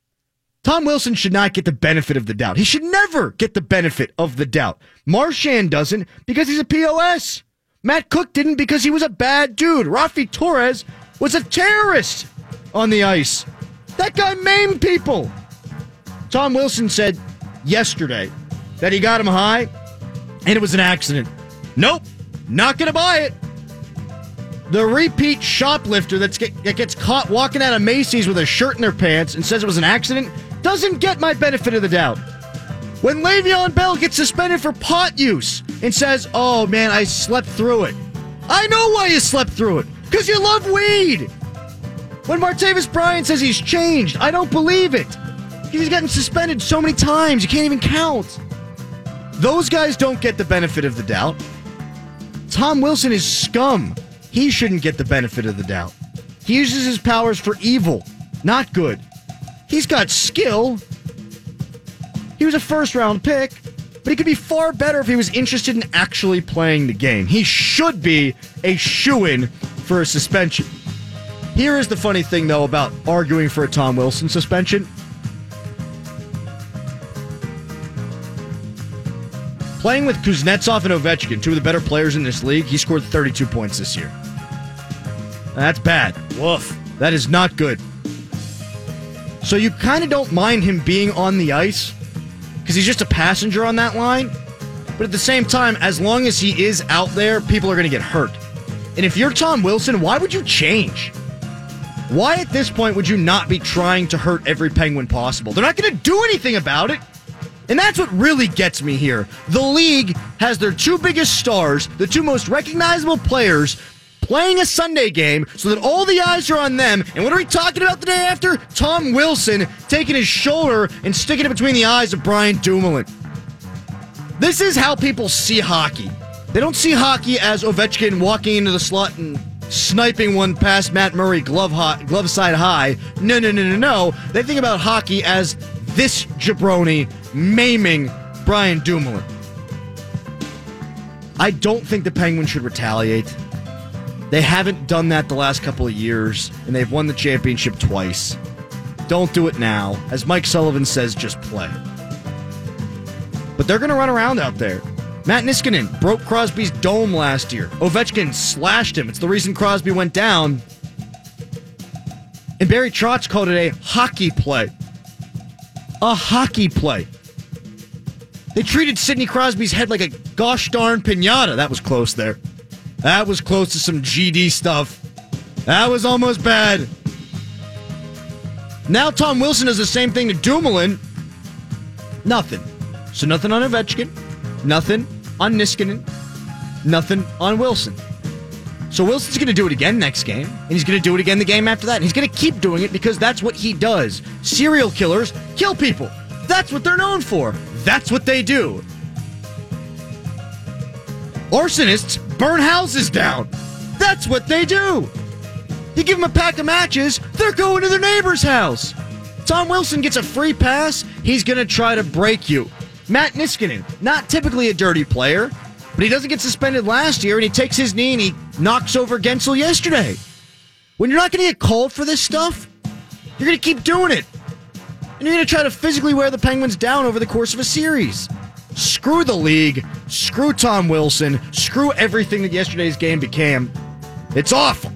Tom 0.63 0.85
Wilson 0.85 1.13
should 1.13 1.33
not 1.33 1.53
get 1.53 1.65
the 1.65 1.73
benefit 1.73 2.15
of 2.15 2.25
the 2.25 2.33
doubt. 2.33 2.57
He 2.57 2.63
should 2.63 2.83
never 2.83 3.31
get 3.31 3.53
the 3.53 3.61
benefit 3.61 4.13
of 4.17 4.37
the 4.37 4.45
doubt. 4.45 4.81
Marchand 5.05 5.71
doesn't 5.71 6.07
because 6.25 6.47
he's 6.47 6.59
a 6.59 6.65
POS. 6.65 7.43
Matt 7.83 8.09
Cooke 8.09 8.31
didn't 8.31 8.55
because 8.55 8.81
he 8.83 8.89
was 8.89 9.03
a 9.03 9.09
bad 9.09 9.57
dude. 9.57 9.87
Raffi 9.87 10.29
Torres 10.29 10.85
was 11.19 11.35
a 11.35 11.43
terrorist 11.43 12.27
on 12.73 12.89
the 12.89 13.03
ice. 13.03 13.45
That 13.97 14.15
guy 14.15 14.35
maimed 14.35 14.81
people. 14.81 15.29
Tom 16.29 16.53
Wilson 16.53 16.87
said 16.87 17.19
yesterday 17.65 18.31
that 18.77 18.93
he 18.93 18.99
got 18.99 19.19
him 19.19 19.27
high 19.27 19.67
and 20.45 20.55
it 20.55 20.61
was 20.61 20.73
an 20.73 20.79
accident. 20.79 21.27
Nope, 21.75 22.03
not 22.47 22.77
going 22.77 22.87
to 22.87 22.93
buy 22.93 23.19
it. 23.19 23.33
The 24.73 24.83
repeat 24.83 25.43
shoplifter 25.43 26.17
get, 26.17 26.63
that 26.63 26.75
gets 26.75 26.95
caught 26.95 27.29
walking 27.29 27.61
out 27.61 27.75
of 27.75 27.83
Macy's 27.83 28.27
with 28.27 28.39
a 28.39 28.45
shirt 28.47 28.73
in 28.73 28.81
their 28.81 28.91
pants 28.91 29.35
and 29.35 29.45
says 29.45 29.61
it 29.61 29.67
was 29.67 29.77
an 29.77 29.83
accident 29.83 30.31
doesn't 30.63 30.97
get 30.97 31.19
my 31.19 31.35
benefit 31.35 31.75
of 31.75 31.83
the 31.83 31.89
doubt. 31.89 32.17
When 33.03 33.17
Le'Veon 33.17 33.75
Bell 33.75 33.95
gets 33.95 34.15
suspended 34.15 34.61
for 34.61 34.73
pot 34.73 35.19
use 35.19 35.61
and 35.83 35.93
says, 35.93 36.27
"Oh 36.33 36.65
man, 36.65 36.89
I 36.89 37.03
slept 37.03 37.49
through 37.49 37.83
it," 37.83 37.95
I 38.49 38.65
know 38.65 38.89
why 38.93 39.09
you 39.09 39.19
slept 39.19 39.51
through 39.51 39.77
it 39.77 39.85
because 40.09 40.27
you 40.27 40.39
love 40.39 40.65
weed. 40.65 41.29
When 42.25 42.39
Martavis 42.39 42.91
Bryant 42.91 43.27
says 43.27 43.41
he's 43.41 43.61
changed, 43.61 44.17
I 44.17 44.31
don't 44.31 44.49
believe 44.49 44.95
it. 44.95 45.17
He's 45.71 45.87
gotten 45.87 46.09
suspended 46.09 46.63
so 46.63 46.81
many 46.81 46.95
times, 46.95 47.43
you 47.43 47.49
can't 47.49 47.65
even 47.65 47.79
count. 47.79 48.39
Those 49.33 49.69
guys 49.69 49.95
don't 49.95 50.19
get 50.19 50.39
the 50.39 50.45
benefit 50.45 50.83
of 50.83 50.97
the 50.97 51.03
doubt. 51.03 51.35
Tom 52.49 52.81
Wilson 52.81 53.11
is 53.11 53.23
scum. 53.23 53.93
He 54.33 54.49
shouldn't 54.49 54.81
get 54.81 54.97
the 54.97 55.05
benefit 55.05 55.45
of 55.45 55.57
the 55.57 55.63
doubt. 55.63 55.93
He 56.43 56.55
uses 56.55 56.87
his 56.87 56.97
powers 56.97 57.39
for 57.39 57.55
evil, 57.61 58.03
not 58.43 58.73
good. 58.73 58.99
He's 59.69 59.85
got 59.85 60.09
skill. 60.09 60.79
He 62.39 62.45
was 62.45 62.55
a 62.55 62.59
first 62.59 62.95
round 62.95 63.23
pick, 63.23 63.51
but 64.03 64.09
he 64.09 64.15
could 64.15 64.25
be 64.25 64.33
far 64.33 64.73
better 64.73 64.99
if 64.99 65.05
he 65.05 65.15
was 65.15 65.29
interested 65.35 65.75
in 65.75 65.83
actually 65.93 66.41
playing 66.41 66.87
the 66.87 66.93
game. 66.93 67.27
He 67.27 67.43
should 67.43 68.01
be 68.01 68.33
a 68.63 68.75
shoe 68.75 69.25
in 69.25 69.49
for 69.85 70.01
a 70.01 70.05
suspension. 70.05 70.65
Here 71.53 71.77
is 71.77 71.87
the 71.87 71.95
funny 71.95 72.23
thing, 72.23 72.47
though, 72.47 72.63
about 72.63 72.91
arguing 73.07 73.49
for 73.49 73.65
a 73.65 73.67
Tom 73.67 73.95
Wilson 73.97 74.29
suspension. 74.29 74.87
Playing 79.83 80.05
with 80.05 80.15
Kuznetsov 80.23 80.85
and 80.85 80.93
Ovechkin, 80.93 81.43
two 81.43 81.49
of 81.49 81.55
the 81.57 81.61
better 81.61 81.81
players 81.81 82.15
in 82.15 82.23
this 82.23 82.41
league, 82.41 82.63
he 82.63 82.77
scored 82.77 83.03
32 83.03 83.45
points 83.45 83.79
this 83.79 83.97
year. 83.97 84.09
That's 85.55 85.77
bad. 85.77 86.15
Woof. 86.37 86.73
That 86.99 87.11
is 87.11 87.27
not 87.27 87.57
good. 87.57 87.81
So 89.43 89.57
you 89.57 89.71
kind 89.71 90.05
of 90.05 90.09
don't 90.09 90.31
mind 90.31 90.63
him 90.63 90.79
being 90.85 91.11
on 91.11 91.37
the 91.37 91.51
ice 91.51 91.93
because 92.61 92.75
he's 92.75 92.85
just 92.85 93.01
a 93.01 93.05
passenger 93.05 93.65
on 93.65 93.75
that 93.75 93.93
line. 93.93 94.31
But 94.97 95.01
at 95.01 95.11
the 95.11 95.17
same 95.17 95.43
time, 95.43 95.75
as 95.81 95.99
long 95.99 96.27
as 96.27 96.39
he 96.39 96.63
is 96.63 96.81
out 96.87 97.09
there, 97.09 97.41
people 97.41 97.69
are 97.69 97.75
going 97.75 97.83
to 97.83 97.89
get 97.89 98.01
hurt. 98.01 98.31
And 98.95 99.05
if 99.05 99.17
you're 99.17 99.31
Tom 99.31 99.63
Wilson, 99.63 99.99
why 99.99 100.17
would 100.17 100.33
you 100.33 100.43
change? 100.43 101.11
Why 102.07 102.35
at 102.35 102.49
this 102.51 102.69
point 102.69 102.95
would 102.95 103.09
you 103.09 103.17
not 103.17 103.49
be 103.49 103.59
trying 103.59 104.07
to 104.07 104.17
hurt 104.17 104.47
every 104.47 104.69
Penguin 104.69 105.07
possible? 105.07 105.51
They're 105.51 105.61
not 105.61 105.75
going 105.75 105.91
to 105.91 106.03
do 106.03 106.23
anything 106.23 106.55
about 106.55 106.89
it. 106.89 107.01
And 107.69 107.79
that's 107.79 107.97
what 107.97 108.11
really 108.11 108.47
gets 108.47 108.81
me 108.81 108.95
here. 108.95 109.27
The 109.49 109.61
league 109.61 110.17
has 110.39 110.57
their 110.57 110.71
two 110.71 110.97
biggest 110.97 111.39
stars, 111.39 111.87
the 111.97 112.07
two 112.07 112.23
most 112.23 112.47
recognizable 112.47 113.17
players, 113.17 113.81
playing 114.21 114.59
a 114.59 114.65
Sunday 114.65 115.09
game 115.09 115.45
so 115.55 115.69
that 115.69 115.77
all 115.79 116.05
the 116.05 116.19
eyes 116.21 116.49
are 116.49 116.57
on 116.57 116.77
them. 116.77 117.03
And 117.15 117.23
what 117.23 117.33
are 117.33 117.37
we 117.37 117.45
talking 117.45 117.83
about 117.83 117.99
the 117.99 118.05
day 118.07 118.27
after? 118.27 118.57
Tom 118.73 119.13
Wilson 119.13 119.67
taking 119.87 120.15
his 120.15 120.27
shoulder 120.27 120.89
and 121.03 121.15
sticking 121.15 121.45
it 121.45 121.49
between 121.49 121.73
the 121.73 121.85
eyes 121.85 122.13
of 122.13 122.23
Brian 122.23 122.57
Dumoulin. 122.57 123.05
This 124.39 124.61
is 124.61 124.75
how 124.75 124.95
people 124.95 125.29
see 125.29 125.59
hockey. 125.59 126.09
They 126.49 126.59
don't 126.59 126.75
see 126.75 126.91
hockey 126.91 127.39
as 127.39 127.63
Ovechkin 127.63 128.19
walking 128.19 128.57
into 128.57 128.71
the 128.71 128.79
slot 128.79 129.17
and 129.17 129.39
sniping 129.69 130.35
one 130.35 130.55
past 130.55 130.93
Matt 130.93 131.13
Murray 131.15 131.41
glove 131.41 131.71
high, 131.71 132.03
glove 132.03 132.29
side 132.29 132.55
high. 132.55 132.97
No, 133.21 133.39
no, 133.39 133.51
no, 133.51 133.63
no, 133.63 133.75
no. 133.75 134.11
They 134.31 134.43
think 134.43 134.59
about 134.59 134.79
hockey 134.79 135.23
as 135.23 135.55
this 135.95 136.25
jabroni 136.37 137.11
maiming 137.33 138.11
Brian 138.45 138.79
Dumoulin. 138.79 139.23
I 141.39 141.51
don't 141.51 141.85
think 141.85 142.03
the 142.03 142.11
Penguins 142.11 142.49
should 142.49 142.63
retaliate. 142.63 143.35
They 144.29 144.41
haven't 144.41 144.87
done 144.87 145.09
that 145.09 145.29
the 145.29 145.35
last 145.35 145.61
couple 145.61 145.85
of 145.85 145.93
years, 145.93 146.51
and 146.65 146.75
they've 146.75 146.91
won 146.91 147.07
the 147.07 147.13
championship 147.13 147.77
twice. 147.79 148.37
Don't 149.07 149.33
do 149.33 149.47
it 149.47 149.59
now. 149.59 150.01
As 150.11 150.25
Mike 150.25 150.45
Sullivan 150.45 150.85
says, 150.85 151.13
just 151.13 151.41
play. 151.41 151.69
But 153.57 153.67
they're 153.67 153.79
going 153.79 153.89
to 153.89 153.95
run 153.95 154.09
around 154.09 154.39
out 154.39 154.55
there. 154.55 154.81
Matt 155.25 155.43
Niskanen 155.43 155.99
broke 156.01 156.21
Crosby's 156.21 156.71
dome 156.71 157.13
last 157.13 157.53
year. 157.53 157.67
Ovechkin 157.79 158.33
slashed 158.33 158.97
him. 158.97 159.07
It's 159.07 159.19
the 159.19 159.27
reason 159.27 159.53
Crosby 159.53 159.91
went 159.91 160.13
down. 160.13 160.61
And 162.59 162.69
Barry 162.69 162.91
Trotz 162.91 163.29
called 163.29 163.49
it 163.49 163.57
a 163.57 163.69
hockey 163.83 164.31
play. 164.31 164.69
A 166.01 166.15
hockey 166.15 166.69
play. 166.69 167.07
They 168.55 168.61
treated 168.61 168.97
Sidney 168.97 169.25
Crosby's 169.25 169.71
head 169.71 169.89
like 169.89 170.01
a 170.01 170.09
gosh 170.35 170.69
darn 170.69 171.01
pinata. 171.01 171.55
That 171.55 171.69
was 171.69 171.79
close 171.79 172.13
there. 172.13 172.37
That 172.99 173.27
was 173.27 173.41
close 173.41 173.69
to 173.73 173.79
some 173.79 174.01
GD 174.01 174.51
stuff. 174.51 175.01
That 175.65 175.89
was 175.89 176.05
almost 176.05 176.43
bad. 176.43 176.87
Now 178.89 179.09
Tom 179.11 179.39
Wilson 179.39 179.67
does 179.67 179.77
the 179.77 179.85
same 179.85 180.11
thing 180.11 180.27
to 180.27 180.33
Dumoulin. 180.33 180.99
Nothing. 182.25 182.61
So 183.13 183.27
nothing 183.27 183.51
on 183.51 183.61
Ovechkin, 183.61 184.09
nothing 184.65 185.07
on 185.39 185.53
Niskanen, 185.53 186.03
nothing 186.85 187.23
on 187.39 187.57
Wilson. 187.57 187.95
So 188.89 189.03
Wilson's 189.03 189.37
going 189.37 189.47
to 189.47 189.53
do 189.53 189.65
it 189.65 189.71
again 189.71 189.97
next 189.97 190.23
game, 190.23 190.47
and 190.47 190.71
he's 190.71 190.83
going 190.83 190.99
to 190.99 191.03
do 191.03 191.15
it 191.15 191.19
again 191.19 191.39
the 191.39 191.45
game 191.45 191.67
after 191.67 191.87
that. 191.87 191.95
And 191.95 192.03
he's 192.03 192.13
going 192.13 192.29
to 192.29 192.35
keep 192.35 192.59
doing 192.59 192.83
it 192.83 192.91
because 192.91 193.17
that's 193.17 193.41
what 193.41 193.55
he 193.55 193.73
does. 193.73 194.21
Serial 194.43 194.91
killers 194.91 195.33
kill 195.55 195.75
people. 195.75 196.11
That's 196.47 196.71
what 196.71 196.83
they're 196.83 196.97
known 196.97 197.21
for. 197.21 197.55
That's 197.83 198.11
what 198.11 198.25
they 198.25 198.43
do. 198.43 198.83
Arsonists 201.51 202.17
burn 202.39 202.61
houses 202.61 203.09
down. 203.09 203.47
That's 203.99 204.27
what 204.27 204.47
they 204.47 204.65
do. 204.65 205.09
You 205.95 206.03
give 206.03 206.17
them 206.19 206.29
a 206.29 206.33
pack 206.33 206.57
of 206.57 206.65
matches, 206.65 207.19
they're 207.33 207.51
going 207.51 207.83
to 207.83 207.89
their 207.89 207.99
neighbor's 207.99 208.41
house. 208.41 208.93
Tom 209.45 209.69
Wilson 209.69 210.01
gets 210.01 210.15
a 210.15 210.23
free 210.23 210.53
pass, 210.53 211.05
he's 211.23 211.43
going 211.43 211.57
to 211.57 211.65
try 211.65 211.93
to 211.93 212.03
break 212.03 212.49
you. 212.49 212.69
Matt 213.09 213.33
Niskanen, 213.33 213.83
not 214.01 214.29
typically 214.29 214.69
a 214.69 214.73
dirty 214.73 215.03
player, 215.03 215.51
but 215.93 216.03
he 216.03 216.09
doesn't 216.09 216.29
get 216.29 216.41
suspended 216.41 216.85
last 216.85 217.23
year 217.23 217.35
and 217.35 217.43
he 217.43 217.49
takes 217.49 217.77
his 217.77 217.93
knee 217.93 218.13
and 218.13 218.21
he 218.21 218.33
knocks 218.57 218.95
over 218.95 219.19
Guentzel 219.19 219.57
yesterday. 219.57 220.15
When 220.97 221.09
you're 221.09 221.19
not 221.19 221.31
going 221.31 221.45
to 221.45 221.51
get 221.51 221.59
called 221.59 221.91
for 221.93 222.05
this 222.05 222.21
stuff, 222.21 222.67
you're 223.37 223.47
going 223.47 223.59
to 223.59 223.63
keep 223.63 223.83
doing 223.83 224.11
it. 224.11 224.25
And 225.23 225.29
you're 225.29 225.37
going 225.37 225.47
to 225.47 225.55
try 225.55 225.63
to 225.63 225.71
physically 225.71 226.13
wear 226.13 226.29
the 226.29 226.37
Penguins 226.37 226.75
down 226.75 227.05
over 227.05 227.17
the 227.17 227.25
course 227.25 227.53
of 227.53 227.59
a 227.61 227.63
series. 227.63 228.27
Screw 228.75 229.23
the 229.23 229.33
league. 229.33 229.85
Screw 230.07 230.51
Tom 230.51 230.89
Wilson. 230.89 231.39
Screw 231.53 231.93
everything 231.93 232.41
that 232.41 232.51
yesterday's 232.51 232.97
game 232.97 233.21
became. 233.21 233.71
It's 234.35 234.51
awful. 234.51 234.91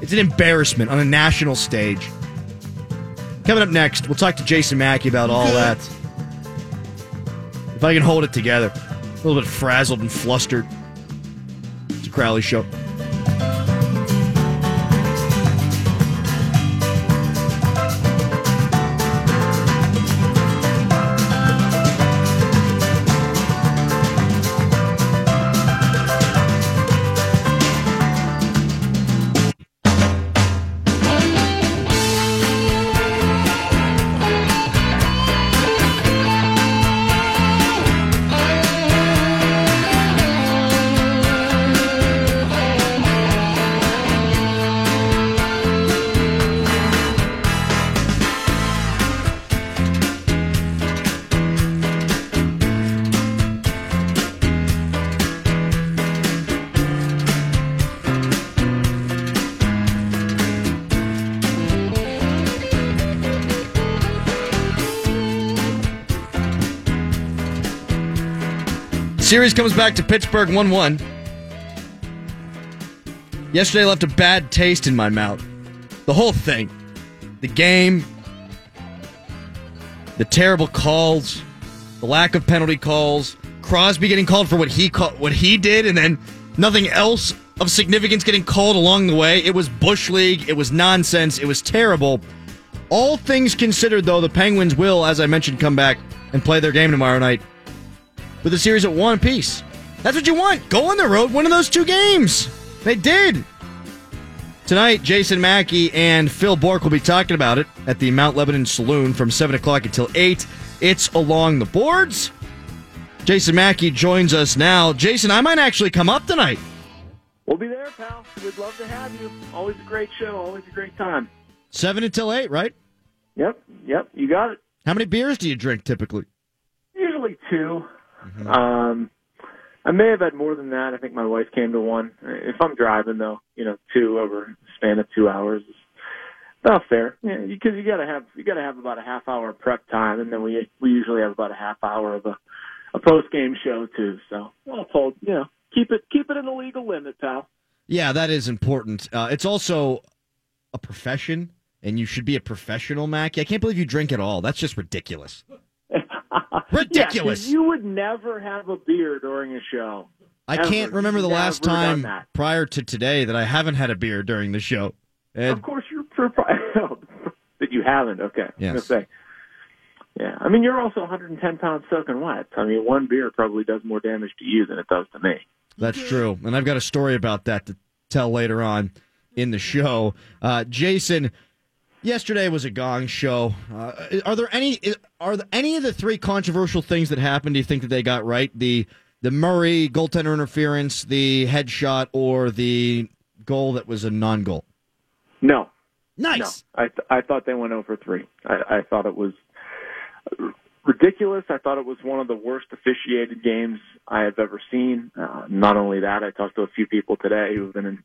It's 0.00 0.12
an 0.12 0.20
embarrassment 0.20 0.88
on 0.88 1.00
a 1.00 1.04
national 1.04 1.56
stage. 1.56 2.08
Coming 3.42 3.64
up 3.64 3.70
next, 3.70 4.06
we'll 4.06 4.14
talk 4.14 4.36
to 4.36 4.44
Jason 4.44 4.78
Mackey 4.78 5.08
about 5.08 5.30
all 5.30 5.46
that. 5.46 5.78
If 7.74 7.82
I 7.82 7.92
can 7.92 8.04
hold 8.04 8.22
it 8.22 8.32
together. 8.32 8.72
A 8.76 9.16
little 9.26 9.42
bit 9.42 9.50
frazzled 9.50 9.98
and 9.98 10.12
flustered. 10.12 10.64
It's 11.88 12.06
a 12.06 12.10
Crowley 12.10 12.42
show. 12.42 12.64
Series 69.28 69.52
comes 69.52 69.74
back 69.74 69.94
to 69.96 70.02
Pittsburgh 70.02 70.48
1 70.54 70.70
1. 70.70 70.98
Yesterday 73.52 73.84
left 73.84 74.02
a 74.02 74.06
bad 74.06 74.50
taste 74.50 74.86
in 74.86 74.96
my 74.96 75.10
mouth. 75.10 75.46
The 76.06 76.14
whole 76.14 76.32
thing. 76.32 76.70
The 77.42 77.48
game. 77.48 78.06
The 80.16 80.24
terrible 80.24 80.66
calls. 80.66 81.42
The 82.00 82.06
lack 82.06 82.36
of 82.36 82.46
penalty 82.46 82.78
calls. 82.78 83.36
Crosby 83.60 84.08
getting 84.08 84.24
called 84.24 84.48
for 84.48 84.56
what 84.56 84.68
he 84.68 84.88
what 85.18 85.32
he 85.32 85.58
did, 85.58 85.84
and 85.84 85.94
then 85.94 86.18
nothing 86.56 86.88
else 86.88 87.34
of 87.60 87.70
significance 87.70 88.24
getting 88.24 88.44
called 88.44 88.76
along 88.76 89.08
the 89.08 89.14
way. 89.14 89.44
It 89.44 89.54
was 89.54 89.68
Bush 89.68 90.08
League. 90.08 90.48
It 90.48 90.54
was 90.54 90.72
nonsense. 90.72 91.38
It 91.38 91.44
was 91.44 91.60
terrible. 91.60 92.22
All 92.88 93.18
things 93.18 93.54
considered, 93.54 94.06
though, 94.06 94.22
the 94.22 94.30
Penguins 94.30 94.74
will, 94.74 95.04
as 95.04 95.20
I 95.20 95.26
mentioned, 95.26 95.60
come 95.60 95.76
back 95.76 95.98
and 96.32 96.42
play 96.42 96.60
their 96.60 96.72
game 96.72 96.90
tomorrow 96.90 97.18
night 97.18 97.42
with 98.48 98.54
a 98.54 98.58
series 98.58 98.86
at 98.86 98.92
one 98.92 99.18
apiece. 99.18 99.62
That's 100.02 100.16
what 100.16 100.26
you 100.26 100.34
want. 100.34 100.66
Go 100.70 100.86
on 100.90 100.96
the 100.96 101.06
road, 101.06 101.30
one 101.34 101.44
of 101.44 101.50
those 101.50 101.68
two 101.68 101.84
games. 101.84 102.48
They 102.82 102.94
did. 102.94 103.44
Tonight, 104.66 105.02
Jason 105.02 105.38
Mackey 105.38 105.92
and 105.92 106.30
Phil 106.30 106.56
Bourque 106.56 106.82
will 106.82 106.90
be 106.90 106.98
talking 106.98 107.34
about 107.34 107.58
it 107.58 107.66
at 107.86 107.98
the 107.98 108.10
Mount 108.10 108.36
Lebanon 108.36 108.64
Saloon 108.64 109.12
from 109.12 109.30
7 109.30 109.54
o'clock 109.54 109.84
until 109.84 110.08
8. 110.14 110.46
It's 110.80 111.08
along 111.08 111.58
the 111.58 111.66
boards. 111.66 112.30
Jason 113.26 113.54
Mackey 113.54 113.90
joins 113.90 114.32
us 114.32 114.56
now. 114.56 114.94
Jason, 114.94 115.30
I 115.30 115.42
might 115.42 115.58
actually 115.58 115.90
come 115.90 116.08
up 116.08 116.26
tonight. 116.26 116.58
We'll 117.44 117.58
be 117.58 117.68
there, 117.68 117.90
pal. 117.98 118.24
We'd 118.42 118.56
love 118.56 118.78
to 118.78 118.86
have 118.86 119.12
you. 119.20 119.30
Always 119.52 119.76
a 119.76 119.86
great 119.86 120.08
show. 120.18 120.38
Always 120.38 120.66
a 120.66 120.70
great 120.70 120.96
time. 120.96 121.28
7 121.68 122.02
until 122.02 122.32
8, 122.32 122.50
right? 122.50 122.74
Yep, 123.36 123.62
yep. 123.86 124.08
You 124.14 124.26
got 124.26 124.52
it. 124.52 124.58
How 124.86 124.94
many 124.94 125.04
beers 125.04 125.36
do 125.36 125.50
you 125.50 125.54
drink 125.54 125.84
typically? 125.84 126.24
Usually 126.94 127.36
2 128.38 128.48
Um, 128.48 129.10
I 129.84 129.92
may 129.92 130.08
have 130.08 130.20
had 130.20 130.34
more 130.34 130.54
than 130.54 130.70
that. 130.70 130.92
I 130.94 130.98
think 130.98 131.14
my 131.14 131.24
wife 131.24 131.46
came 131.54 131.72
to 131.72 131.80
one. 131.80 132.12
If 132.22 132.56
I'm 132.60 132.74
driving 132.74 133.18
though, 133.18 133.40
you 133.56 133.64
know, 133.64 133.76
two 133.94 134.18
over 134.18 134.44
a 134.44 134.56
span 134.76 134.98
of 134.98 135.06
two 135.14 135.28
hours 135.28 135.62
is 135.62 135.74
about 136.64 136.82
fair. 136.88 137.16
Yeah, 137.22 137.38
because 137.46 137.72
you 137.74 137.84
gotta 137.84 138.06
have 138.06 138.24
you 138.34 138.44
gotta 138.44 138.60
have 138.60 138.78
about 138.78 138.98
a 138.98 139.02
half 139.02 139.28
hour 139.28 139.52
prep 139.52 139.88
time, 139.88 140.20
and 140.20 140.32
then 140.32 140.42
we 140.42 140.68
we 140.80 140.90
usually 140.90 141.22
have 141.22 141.32
about 141.32 141.52
a 141.52 141.54
half 141.54 141.76
hour 141.82 142.16
of 142.16 142.26
a 142.26 142.36
a 142.94 142.98
post 142.98 143.30
game 143.30 143.54
show 143.64 143.86
too. 143.96 144.18
So 144.30 144.50
all 144.70 144.84
told, 144.86 145.14
you 145.20 145.32
know, 145.34 145.44
keep 145.74 145.90
it 145.90 146.02
keep 146.12 146.30
it 146.30 146.36
in 146.36 146.44
the 146.44 146.52
legal 146.52 146.86
limit, 146.86 147.18
pal. 147.18 147.48
Yeah, 147.86 148.12
that 148.12 148.28
is 148.30 148.48
important. 148.48 149.08
Uh, 149.12 149.28
it's 149.30 149.44
also 149.46 150.02
a 150.74 150.78
profession, 150.78 151.52
and 151.82 151.98
you 151.98 152.04
should 152.04 152.24
be 152.26 152.36
a 152.36 152.40
professional, 152.40 153.06
Mackey. 153.06 153.40
I 153.40 153.44
can't 153.44 153.60
believe 153.60 153.78
you 153.78 153.86
drink 153.86 154.12
at 154.12 154.20
all. 154.20 154.42
That's 154.42 154.58
just 154.58 154.76
ridiculous. 154.76 155.44
Ridiculous. 156.72 157.46
Yeah, 157.46 157.52
you 157.52 157.62
would 157.64 157.84
never 157.84 158.40
have 158.40 158.68
a 158.68 158.76
beer 158.76 159.18
during 159.18 159.56
a 159.56 159.60
show. 159.72 160.08
I 160.46 160.56
Ever. 160.56 160.68
can't 160.68 160.92
remember 160.92 161.20
the 161.20 161.28
last 161.28 161.62
time 161.62 162.06
prior 162.32 162.64
to 162.66 162.82
today 162.82 163.24
that 163.26 163.36
I 163.36 163.44
haven't 163.44 163.74
had 163.74 163.90
a 163.90 163.96
beer 163.96 164.22
during 164.22 164.52
the 164.52 164.60
show. 164.60 164.94
And 165.34 165.50
Of 165.52 165.62
course, 165.62 165.84
you're 165.90 166.04
surprised 166.16 166.60
that 167.60 167.70
you 167.72 167.82
haven't. 167.84 168.20
Okay, 168.20 168.48
Yes. 168.58 168.90
Yeah, 170.18 170.36
I 170.40 170.48
mean, 170.48 170.64
you're 170.64 170.80
also 170.80 171.00
110 171.00 171.58
pounds 171.58 171.84
soaking 171.90 172.20
wet. 172.20 172.46
I 172.56 172.64
mean, 172.64 172.84
one 172.84 173.06
beer 173.08 173.30
probably 173.30 173.62
does 173.62 173.82
more 173.84 174.00
damage 174.00 174.30
to 174.40 174.44
you 174.44 174.66
than 174.66 174.78
it 174.78 174.86
does 174.88 175.06
to 175.12 175.20
me. 175.20 175.34
That's 175.76 175.98
true. 176.08 176.36
And 176.44 176.56
I've 176.56 176.64
got 176.64 176.76
a 176.76 176.80
story 176.80 177.14
about 177.14 177.44
that 177.44 177.66
to 177.66 177.76
tell 178.10 178.30
later 178.32 178.60
on 178.60 178.90
in 179.34 179.52
the 179.52 179.60
show. 179.60 180.14
Uh, 180.42 180.64
Jason, 180.64 181.30
yesterday 182.02 182.48
was 182.48 182.64
a 182.64 182.70
gong 182.70 183.06
show. 183.06 183.54
Uh, 183.72 184.20
are 184.24 184.36
there 184.36 184.48
any 184.52 184.80
are 185.20 185.36
there 185.36 185.46
any 185.52 185.76
of 185.76 185.82
the 185.82 185.92
three 185.92 186.18
controversial 186.18 186.82
things 186.82 187.08
that 187.10 187.18
happened 187.18 187.54
do 187.54 187.58
you 187.58 187.64
think 187.64 187.82
that 187.82 187.88
they 187.88 188.02
got 188.02 188.24
right? 188.24 188.50
The 188.54 188.86
the 189.22 189.30
Murray 189.30 189.88
goaltender 189.88 190.32
interference, 190.32 191.02
the 191.04 191.46
headshot, 191.48 192.06
or 192.12 192.50
the 192.50 193.08
goal 193.44 193.72
that 193.74 193.88
was 193.88 194.04
a 194.04 194.10
non-goal? 194.10 194.64
No, 195.40 195.70
Nice. 196.16 196.64
no, 196.76 196.82
I 196.84 196.88
th- 196.88 197.06
I 197.10 197.20
thought 197.20 197.46
they 197.46 197.54
went 197.54 197.72
over 197.72 197.96
three. 197.96 198.26
I, 198.46 198.78
I 198.78 198.82
thought 198.82 199.06
it 199.06 199.16
was 199.16 199.32
ridiculous. 200.84 201.44
I 201.48 201.58
thought 201.58 201.78
it 201.78 201.86
was 201.86 201.98
one 202.02 202.20
of 202.20 202.28
the 202.28 202.34
worst 202.34 202.66
officiated 202.72 203.42
games 203.42 203.78
I 204.06 204.22
have 204.22 204.38
ever 204.38 204.60
seen. 204.70 205.10
Uh, 205.18 205.44
not 205.48 205.76
only 205.76 206.00
that, 206.00 206.22
I 206.22 206.30
talked 206.30 206.56
to 206.56 206.62
a 206.62 206.68
few 206.74 206.86
people 206.86 207.16
today 207.16 207.54
who 207.54 207.64
have 207.64 207.74
been 207.74 207.86
in 207.86 207.98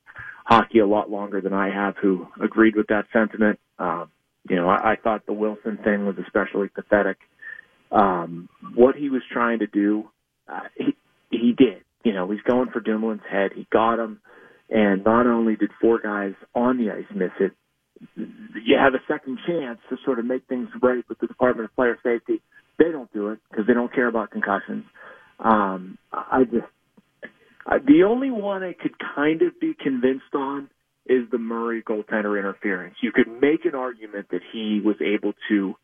hockey 0.45 0.79
a 0.79 0.87
lot 0.87 1.09
longer 1.09 1.41
than 1.41 1.53
I 1.53 1.69
have 1.69 1.95
who 2.01 2.27
agreed 2.41 2.75
with 2.75 2.87
that 2.87 3.05
sentiment. 3.13 3.59
Um, 3.79 4.09
you 4.49 4.55
know, 4.55 4.69
I, 4.69 4.93
I 4.93 4.95
thought 4.95 5.25
the 5.25 5.33
Wilson 5.33 5.79
thing 5.83 6.05
was 6.05 6.15
especially 6.23 6.67
pathetic. 6.67 7.17
Um, 7.91 8.49
what 8.75 8.95
he 8.95 9.09
was 9.09 9.21
trying 9.31 9.59
to 9.59 9.67
do, 9.67 10.09
uh, 10.47 10.61
he, 10.75 10.95
he 11.29 11.53
did. 11.57 11.83
You 12.03 12.13
know, 12.13 12.29
he's 12.29 12.41
going 12.41 12.69
for 12.71 12.81
Dumoulin's 12.81 13.21
head. 13.29 13.51
He 13.55 13.67
got 13.71 13.99
him. 13.99 14.19
And 14.69 15.03
not 15.03 15.27
only 15.27 15.55
did 15.55 15.71
four 15.79 15.99
guys 15.99 16.33
on 16.55 16.77
the 16.77 16.91
ice 16.91 17.05
miss 17.13 17.31
it, 17.39 17.51
you 18.17 18.77
have 18.77 18.93
a 18.93 19.01
second 19.07 19.39
chance 19.47 19.79
to 19.89 19.97
sort 20.03 20.19
of 20.19 20.25
make 20.25 20.47
things 20.47 20.67
right 20.81 21.03
with 21.07 21.19
the 21.19 21.27
Department 21.27 21.69
of 21.69 21.75
Player 21.75 21.97
Safety. 22.03 22.41
They 22.77 22.91
don't 22.91 23.11
do 23.13 23.29
it 23.29 23.39
because 23.49 23.67
they 23.67 23.73
don't 23.73 23.93
care 23.93 24.07
about 24.07 24.31
concussions. 24.31 24.85
Um, 25.39 25.97
I 26.11 26.43
just 26.43 26.65
uh, 27.65 27.79
the 27.85 28.03
only 28.03 28.31
one 28.31 28.63
I 28.63 28.73
could 28.73 28.95
kind 29.15 29.41
of 29.41 29.59
be 29.59 29.73
convinced 29.73 30.33
on 30.33 30.69
is 31.05 31.29
the 31.31 31.37
Murray 31.37 31.81
goaltender 31.81 32.37
interference. 32.37 32.95
You 33.01 33.11
could 33.11 33.27
make 33.27 33.65
an 33.65 33.75
argument 33.75 34.27
that 34.31 34.41
he 34.51 34.81
was 34.83 34.95
able 35.01 35.33
to 35.49 35.75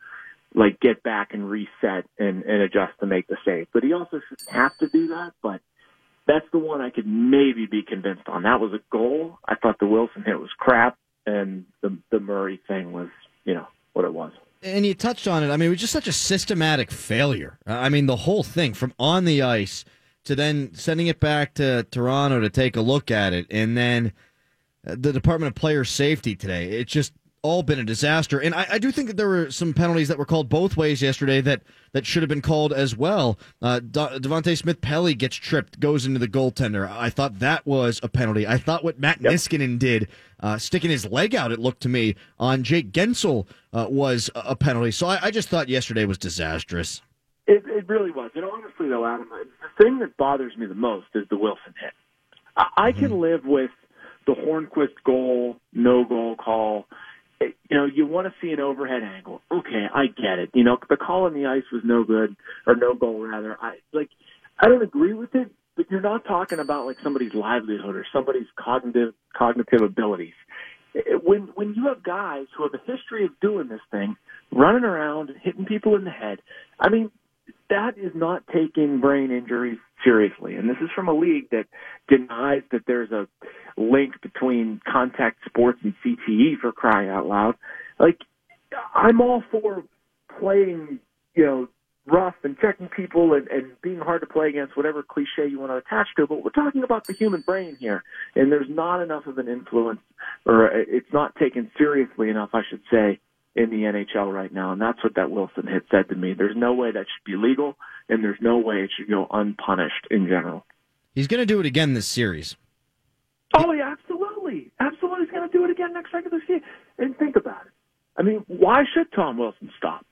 like 0.56 0.80
get 0.80 1.04
back 1.04 1.34
and 1.34 1.50
reset 1.50 2.06
and, 2.18 2.44
and 2.44 2.62
adjust 2.62 2.94
to 3.00 3.06
make 3.06 3.28
the 3.28 3.38
save, 3.46 3.68
but 3.72 3.84
he 3.84 3.94
also 3.94 4.20
shouldn't 4.28 4.50
have 4.50 4.76
to 4.78 4.88
do 4.88 5.10
that. 5.10 5.34
But 5.44 5.62
that's 6.26 6.46
the 6.52 6.60
one 6.60 6.82
I 6.82 6.90
could 6.90 7.08
maybe 7.08 7.66
be 7.66 7.84
convinced 7.84 8.28
on. 8.28 8.44
That 8.44 8.60
was 8.60 8.74
a 8.74 8.80
goal. 8.92 9.38
I 9.48 9.56
thought 9.56 9.80
the 9.80 9.88
Wilson 9.88 10.24
hit 10.26 10.40
was 10.40 10.50
crap, 10.58 10.98
and 11.26 11.66
the 11.82 11.98
the 12.12 12.20
Murray 12.20 12.60
thing 12.68 12.92
was, 12.92 13.10
you 13.46 13.54
know, 13.54 13.68
what 13.94 14.06
it 14.06 14.14
was. 14.14 14.32
And 14.62 14.86
you 14.86 14.94
touched 14.94 15.28
on 15.28 15.44
it. 15.44 15.52
I 15.52 15.58
mean, 15.58 15.68
it 15.68 15.72
was 15.72 15.80
just 15.80 15.94
such 15.94 16.08
a 16.08 16.14
systematic 16.14 16.92
failure. 16.92 17.58
I 17.66 17.90
mean, 17.90 18.06
the 18.06 18.16
whole 18.16 18.44
thing 18.44 18.74
from 18.74 18.94
on 19.00 19.26
the 19.26 19.42
ice 19.42 19.86
to 20.26 20.36
then 20.36 20.74
sending 20.74 21.08
it 21.08 21.20
back 21.20 21.54
to 21.56 21.84
Toronto 21.92 22.40
to 22.40 22.50
take 22.50 22.76
a 22.76 22.82
look 22.82 23.10
at 23.10 23.34
it, 23.34 23.48
and 23.50 23.78
then 23.78 24.14
uh, 24.86 24.96
the 24.98 25.14
Department 25.14 25.52
of 25.52 25.56
Player 25.56 25.84
Safety 25.84 26.36
today. 26.36 26.72
It 26.72 26.88
just 26.88 27.14
all 27.42 27.64
been 27.64 27.80
a 27.80 27.84
disaster. 27.84 28.40
And 28.40 28.54
I, 28.54 28.68
I 28.72 28.80
do 28.80 28.92
think 28.92 29.08
that 29.08 29.18
there 29.18 29.28
were 29.28 29.50
some 29.52 29.74
penalties 29.74 30.08
that 30.10 30.18
were 30.18 30.26
called 30.26 30.50
both 30.50 30.76
ways 30.76 31.02
yesterday 31.02 31.42
that, 31.42 31.62
that 31.94 32.06
should 32.06 32.22
have 32.22 32.30
been 32.30 32.42
called 32.42 32.74
as 32.74 32.96
well. 32.96 33.40
Uh, 33.62 33.80
De- 33.80 34.20
Devante 34.20 34.58
Smith 34.58 34.82
Pelly 34.82 35.14
gets 35.14 35.36
tripped, 35.36 35.80
goes 35.80 36.06
into 36.06 36.20
the 36.20 36.28
goaltender. 36.28 36.90
I 36.90 37.10
thought 37.10 37.40
that 37.40 37.66
was 37.66 38.00
a 38.04 38.10
penalty. 38.10 38.46
I 38.46 38.58
thought 38.58 38.84
what 38.84 39.00
Matt 39.00 39.20
Niskanen 39.20 39.80
did, 39.80 40.08
uh, 40.42 40.58
sticking 40.58 40.90
his 40.92 41.06
leg 41.06 41.34
out, 41.36 41.52
it 41.52 41.60
looked 41.60 41.82
to 41.84 41.90
me, 41.90 42.16
on 42.38 42.64
Jake 42.64 42.92
Guentzel 42.92 43.48
uh, 43.74 43.88
was 43.90 44.30
a- 44.36 44.56
penalty. 44.56 44.92
So 44.92 45.08
I, 45.08 45.20
I 45.28 45.32
just 45.32 45.50
thought 45.50 45.70
yesterday 45.70 46.06
was 46.06 46.18
disastrous. 46.18 47.02
It, 47.48 47.64
it 47.68 47.88
really 47.88 48.12
was. 48.12 48.32
And 48.36 48.46
honestly, 48.46 48.90
though, 48.90 49.06
Adam, 49.06 49.28
the 49.30 49.84
thing 49.84 50.00
that 50.00 50.18
bothers 50.18 50.56
me 50.58 50.66
the 50.66 50.76
most 50.76 51.08
is 51.16 51.28
the 51.30 51.38
Wilson 51.38 51.74
hit. 51.82 51.94
I, 52.58 52.66
I 52.78 52.92
can 52.92 53.20
live 53.20 53.46
with 53.46 53.72
the 54.28 54.34
Hornqvist 54.34 55.04
goal, 55.06 55.56
no 55.74 56.04
goal 56.04 56.36
call. 56.36 56.86
You 57.42 57.78
know, 57.78 57.86
you 57.86 58.06
want 58.06 58.28
to 58.28 58.34
see 58.42 58.52
an 58.52 58.60
overhead 58.60 59.04
angle. 59.04 59.42
Okay, 59.52 59.86
I 59.94 60.08
get 60.08 60.40
it. 60.40 60.50
You 60.54 60.64
know, 60.64 60.78
the 60.90 60.98
call 60.98 61.26
on 61.26 61.34
the 61.34 61.46
ice 61.46 61.64
was 61.72 61.82
no 61.86 62.04
good, 62.04 62.36
or 62.68 62.76
no 62.76 62.94
goal 62.94 63.22
rather. 63.22 63.58
I 63.62 63.78
like, 63.94 64.10
I 64.60 64.68
don't 64.68 64.82
agree 64.82 65.14
with 65.14 65.34
it, 65.36 65.50
but 65.78 65.90
you're 65.90 66.02
not 66.02 66.26
talking 66.26 66.60
about 66.60 66.86
like 66.86 66.98
somebody's 67.02 67.34
livelihood 67.34 67.96
or 67.96 68.06
somebody's 68.12 68.48
cognitive 68.58 69.14
cognitive 69.38 69.82
abilities. 69.82 70.34
When 71.24 71.50
when 71.56 71.74
you 71.76 71.88
have 71.88 72.04
guys 72.04 72.48
who 72.58 72.64
have 72.64 72.74
a 72.74 72.92
history 72.92 73.24
of 73.24 73.40
doing 73.40 73.70
this 73.70 73.80
thing, 73.92 74.18
running 74.52 74.84
around, 74.84 75.32
hitting 75.42 75.66
people 75.66 75.96
in 75.96 76.04
the 76.04 76.12
head, 76.12 76.40
I 76.80 76.90
mean, 76.90 77.12
that 77.70 77.98
is 77.98 78.12
not 78.16 78.44
taking 78.48 79.00
brain 79.00 79.32
injuries 79.32 79.78
seriously. 80.04 80.56
And 80.56 80.70
this 80.70 80.78
is 80.82 80.90
from 80.96 81.08
a 81.08 81.14
league 81.14 81.50
that 81.52 81.66
denies 82.08 82.64
that 82.72 82.82
there's 82.88 83.12
a 83.12 83.28
link 83.78 84.22
between 84.22 84.82
contact 84.92 85.40
sports 85.46 85.80
and 85.84 85.94
CTE 86.06 86.60
for 86.62 86.72
crying 86.72 87.10
out 87.10 87.26
loud. 87.26 87.56
Like, 88.00 88.20
I'm 88.94 89.22
all 89.22 89.44
for 89.52 89.84
playing, 90.40 91.00
you 91.36 91.46
know, 91.46 91.68
rough 92.06 92.36
and 92.44 92.58
checking 92.60 92.88
people 92.88 93.34
and, 93.34 93.48
and 93.50 93.72
being 93.82 94.00
hard 94.00 94.22
to 94.22 94.28
play 94.28 94.50
against, 94.50 94.76
whatever 94.76 95.04
cliche 95.04 95.48
you 95.50 95.60
want 95.60 95.72
to 95.72 95.78
attach 95.78 96.08
to. 96.18 96.28
But 96.28 96.44
we're 96.44 96.52
talking 96.52 96.84
about 96.84 97.06
the 97.06 97.14
human 97.14 97.42
brain 97.42 97.78
here, 97.80 98.04
and 98.36 98.52
there's 98.52 98.70
not 98.70 99.02
enough 99.02 99.28
of 99.28 99.38
an 99.38 99.48
influence, 99.48 100.00
or 100.46 100.68
it's 100.68 101.12
not 101.14 101.36
taken 101.36 101.72
seriously 101.78 102.30
enough, 102.30 102.50
I 102.54 102.62
should 102.70 102.82
say, 102.92 103.20
in 103.56 103.70
the 103.70 103.84
NHL 103.84 104.32
right 104.32 104.54
now, 104.54 104.72
and 104.72 104.82
that's 104.82 105.04
what 105.04 105.16
that 105.16 105.32
Wilson 105.32 105.68
hit 105.68 105.84
said 105.92 106.10
to 106.10 106.16
me. 106.16 106.34
There's 106.34 106.56
no 106.56 106.74
way 106.74 106.92
that 106.92 107.06
should 107.06 107.26
be 107.26 107.36
legal, 107.36 107.76
and 108.08 108.24
there's 108.24 108.40
no 108.42 108.58
way 108.58 108.78
it 108.84 108.92
should 108.96 109.10
go 109.10 109.28
unpunished 109.30 110.08
in 110.12 110.28
general. 110.28 110.66
He's 111.16 111.28
going 111.28 111.40
to 111.40 111.46
do 111.46 111.60
it 111.60 111.66
again 111.66 111.94
this 111.94 112.08
series. 112.08 112.56
Oh 113.54 113.72
yeah, 113.74 113.92
absolutely, 113.92 114.72
absolutely. 114.80 115.26
He's 115.26 115.32
going 115.32 115.50
to 115.50 115.58
do 115.58 115.66
it 115.66 115.72
again 115.72 115.94
next 115.94 116.14
regular 116.14 116.40
season. 116.42 116.62
And 116.98 117.18
think 117.18 117.36
about 117.36 117.66
it. 117.66 117.72
I 118.18 118.22
mean, 118.22 118.44
why 118.48 118.84
should 118.94 119.12
Tom 119.14 119.38
Wilson 119.38 119.72
stop? 119.78 120.06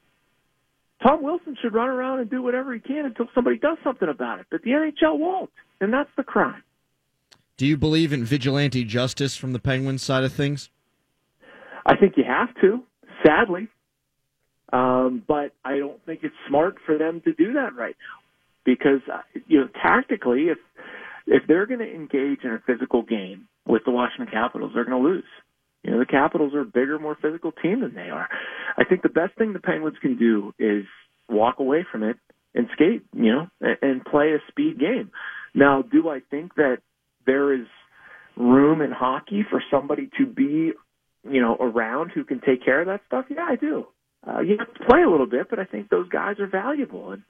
Tom 1.03 1.21
Wilson 1.21 1.55
should 1.61 1.73
run 1.73 1.89
around 1.89 2.19
and 2.19 2.29
do 2.29 2.41
whatever 2.41 2.73
he 2.73 2.79
can 2.79 3.05
until 3.05 3.27
somebody 3.35 3.57
does 3.57 3.77
something 3.83 4.09
about 4.09 4.39
it. 4.39 4.47
But 4.49 4.63
the 4.63 4.71
NHL 4.71 5.19
won't, 5.19 5.51
and 5.79 5.93
that's 5.93 6.09
the 6.17 6.23
crime. 6.23 6.63
Do 7.57 7.65
you 7.65 7.77
believe 7.77 8.13
in 8.13 8.23
vigilante 8.23 8.83
justice 8.83 9.35
from 9.35 9.53
the 9.53 9.59
Penguins 9.59 10.01
side 10.03 10.23
of 10.23 10.33
things? 10.33 10.69
I 11.85 11.95
think 11.95 12.17
you 12.17 12.23
have 12.23 12.53
to, 12.61 12.83
sadly. 13.25 13.67
Um, 14.71 15.23
but 15.25 15.53
I 15.63 15.77
don't 15.77 16.03
think 16.05 16.21
it's 16.23 16.35
smart 16.49 16.75
for 16.85 16.97
them 16.97 17.21
to 17.23 17.33
do 17.33 17.53
that 17.53 17.75
right 17.75 17.95
now 17.95 18.17
because 18.65 18.99
uh, 19.11 19.21
you 19.47 19.61
know 19.61 19.69
tactically, 19.81 20.47
if 20.49 20.57
if 21.25 21.43
they're 21.47 21.65
going 21.65 21.79
to 21.79 21.93
engage 21.93 22.39
in 22.43 22.51
a 22.51 22.61
physical 22.67 23.01
game 23.01 23.47
with 23.65 23.83
the 23.85 23.91
Washington 23.91 24.27
Capitals, 24.31 24.71
they're 24.75 24.85
going 24.85 25.01
to 25.01 25.09
lose. 25.09 25.23
You 25.83 25.91
know, 25.91 25.99
the 25.99 26.05
Capitals 26.05 26.53
are 26.53 26.61
a 26.61 26.65
bigger, 26.65 26.99
more 26.99 27.17
physical 27.21 27.51
team 27.51 27.81
than 27.81 27.93
they 27.93 28.09
are. 28.09 28.27
I 28.77 28.83
think 28.83 29.03
the 29.03 29.09
best 29.09 29.37
thing 29.37 29.53
the 29.53 29.59
Penguins 29.59 29.97
can 30.01 30.17
do 30.17 30.53
is 30.59 30.85
walk 31.29 31.59
away 31.59 31.85
from 31.89 32.03
it 32.03 32.17
and 32.53 32.67
skate, 32.73 33.03
you 33.13 33.31
know, 33.31 33.47
and, 33.61 33.77
and 33.81 34.05
play 34.05 34.33
a 34.33 34.39
speed 34.49 34.79
game. 34.79 35.11
Now, 35.53 35.81
do 35.81 36.09
I 36.09 36.19
think 36.29 36.55
that 36.55 36.77
there 37.25 37.53
is 37.53 37.67
room 38.35 38.81
in 38.81 38.91
hockey 38.91 39.45
for 39.49 39.61
somebody 39.71 40.09
to 40.17 40.25
be, 40.25 40.71
you 41.31 41.41
know, 41.41 41.55
around 41.59 42.11
who 42.13 42.23
can 42.23 42.41
take 42.41 42.63
care 42.63 42.81
of 42.81 42.87
that 42.87 43.01
stuff? 43.07 43.25
Yeah, 43.29 43.45
I 43.47 43.55
do. 43.55 43.85
Uh, 44.27 44.41
you 44.41 44.57
have 44.59 44.73
to 44.73 44.85
play 44.85 45.01
a 45.01 45.09
little 45.09 45.27
bit, 45.27 45.47
but 45.49 45.59
I 45.59 45.65
think 45.65 45.89
those 45.89 46.09
guys 46.09 46.39
are 46.39 46.47
valuable. 46.47 47.11
And, 47.11 47.23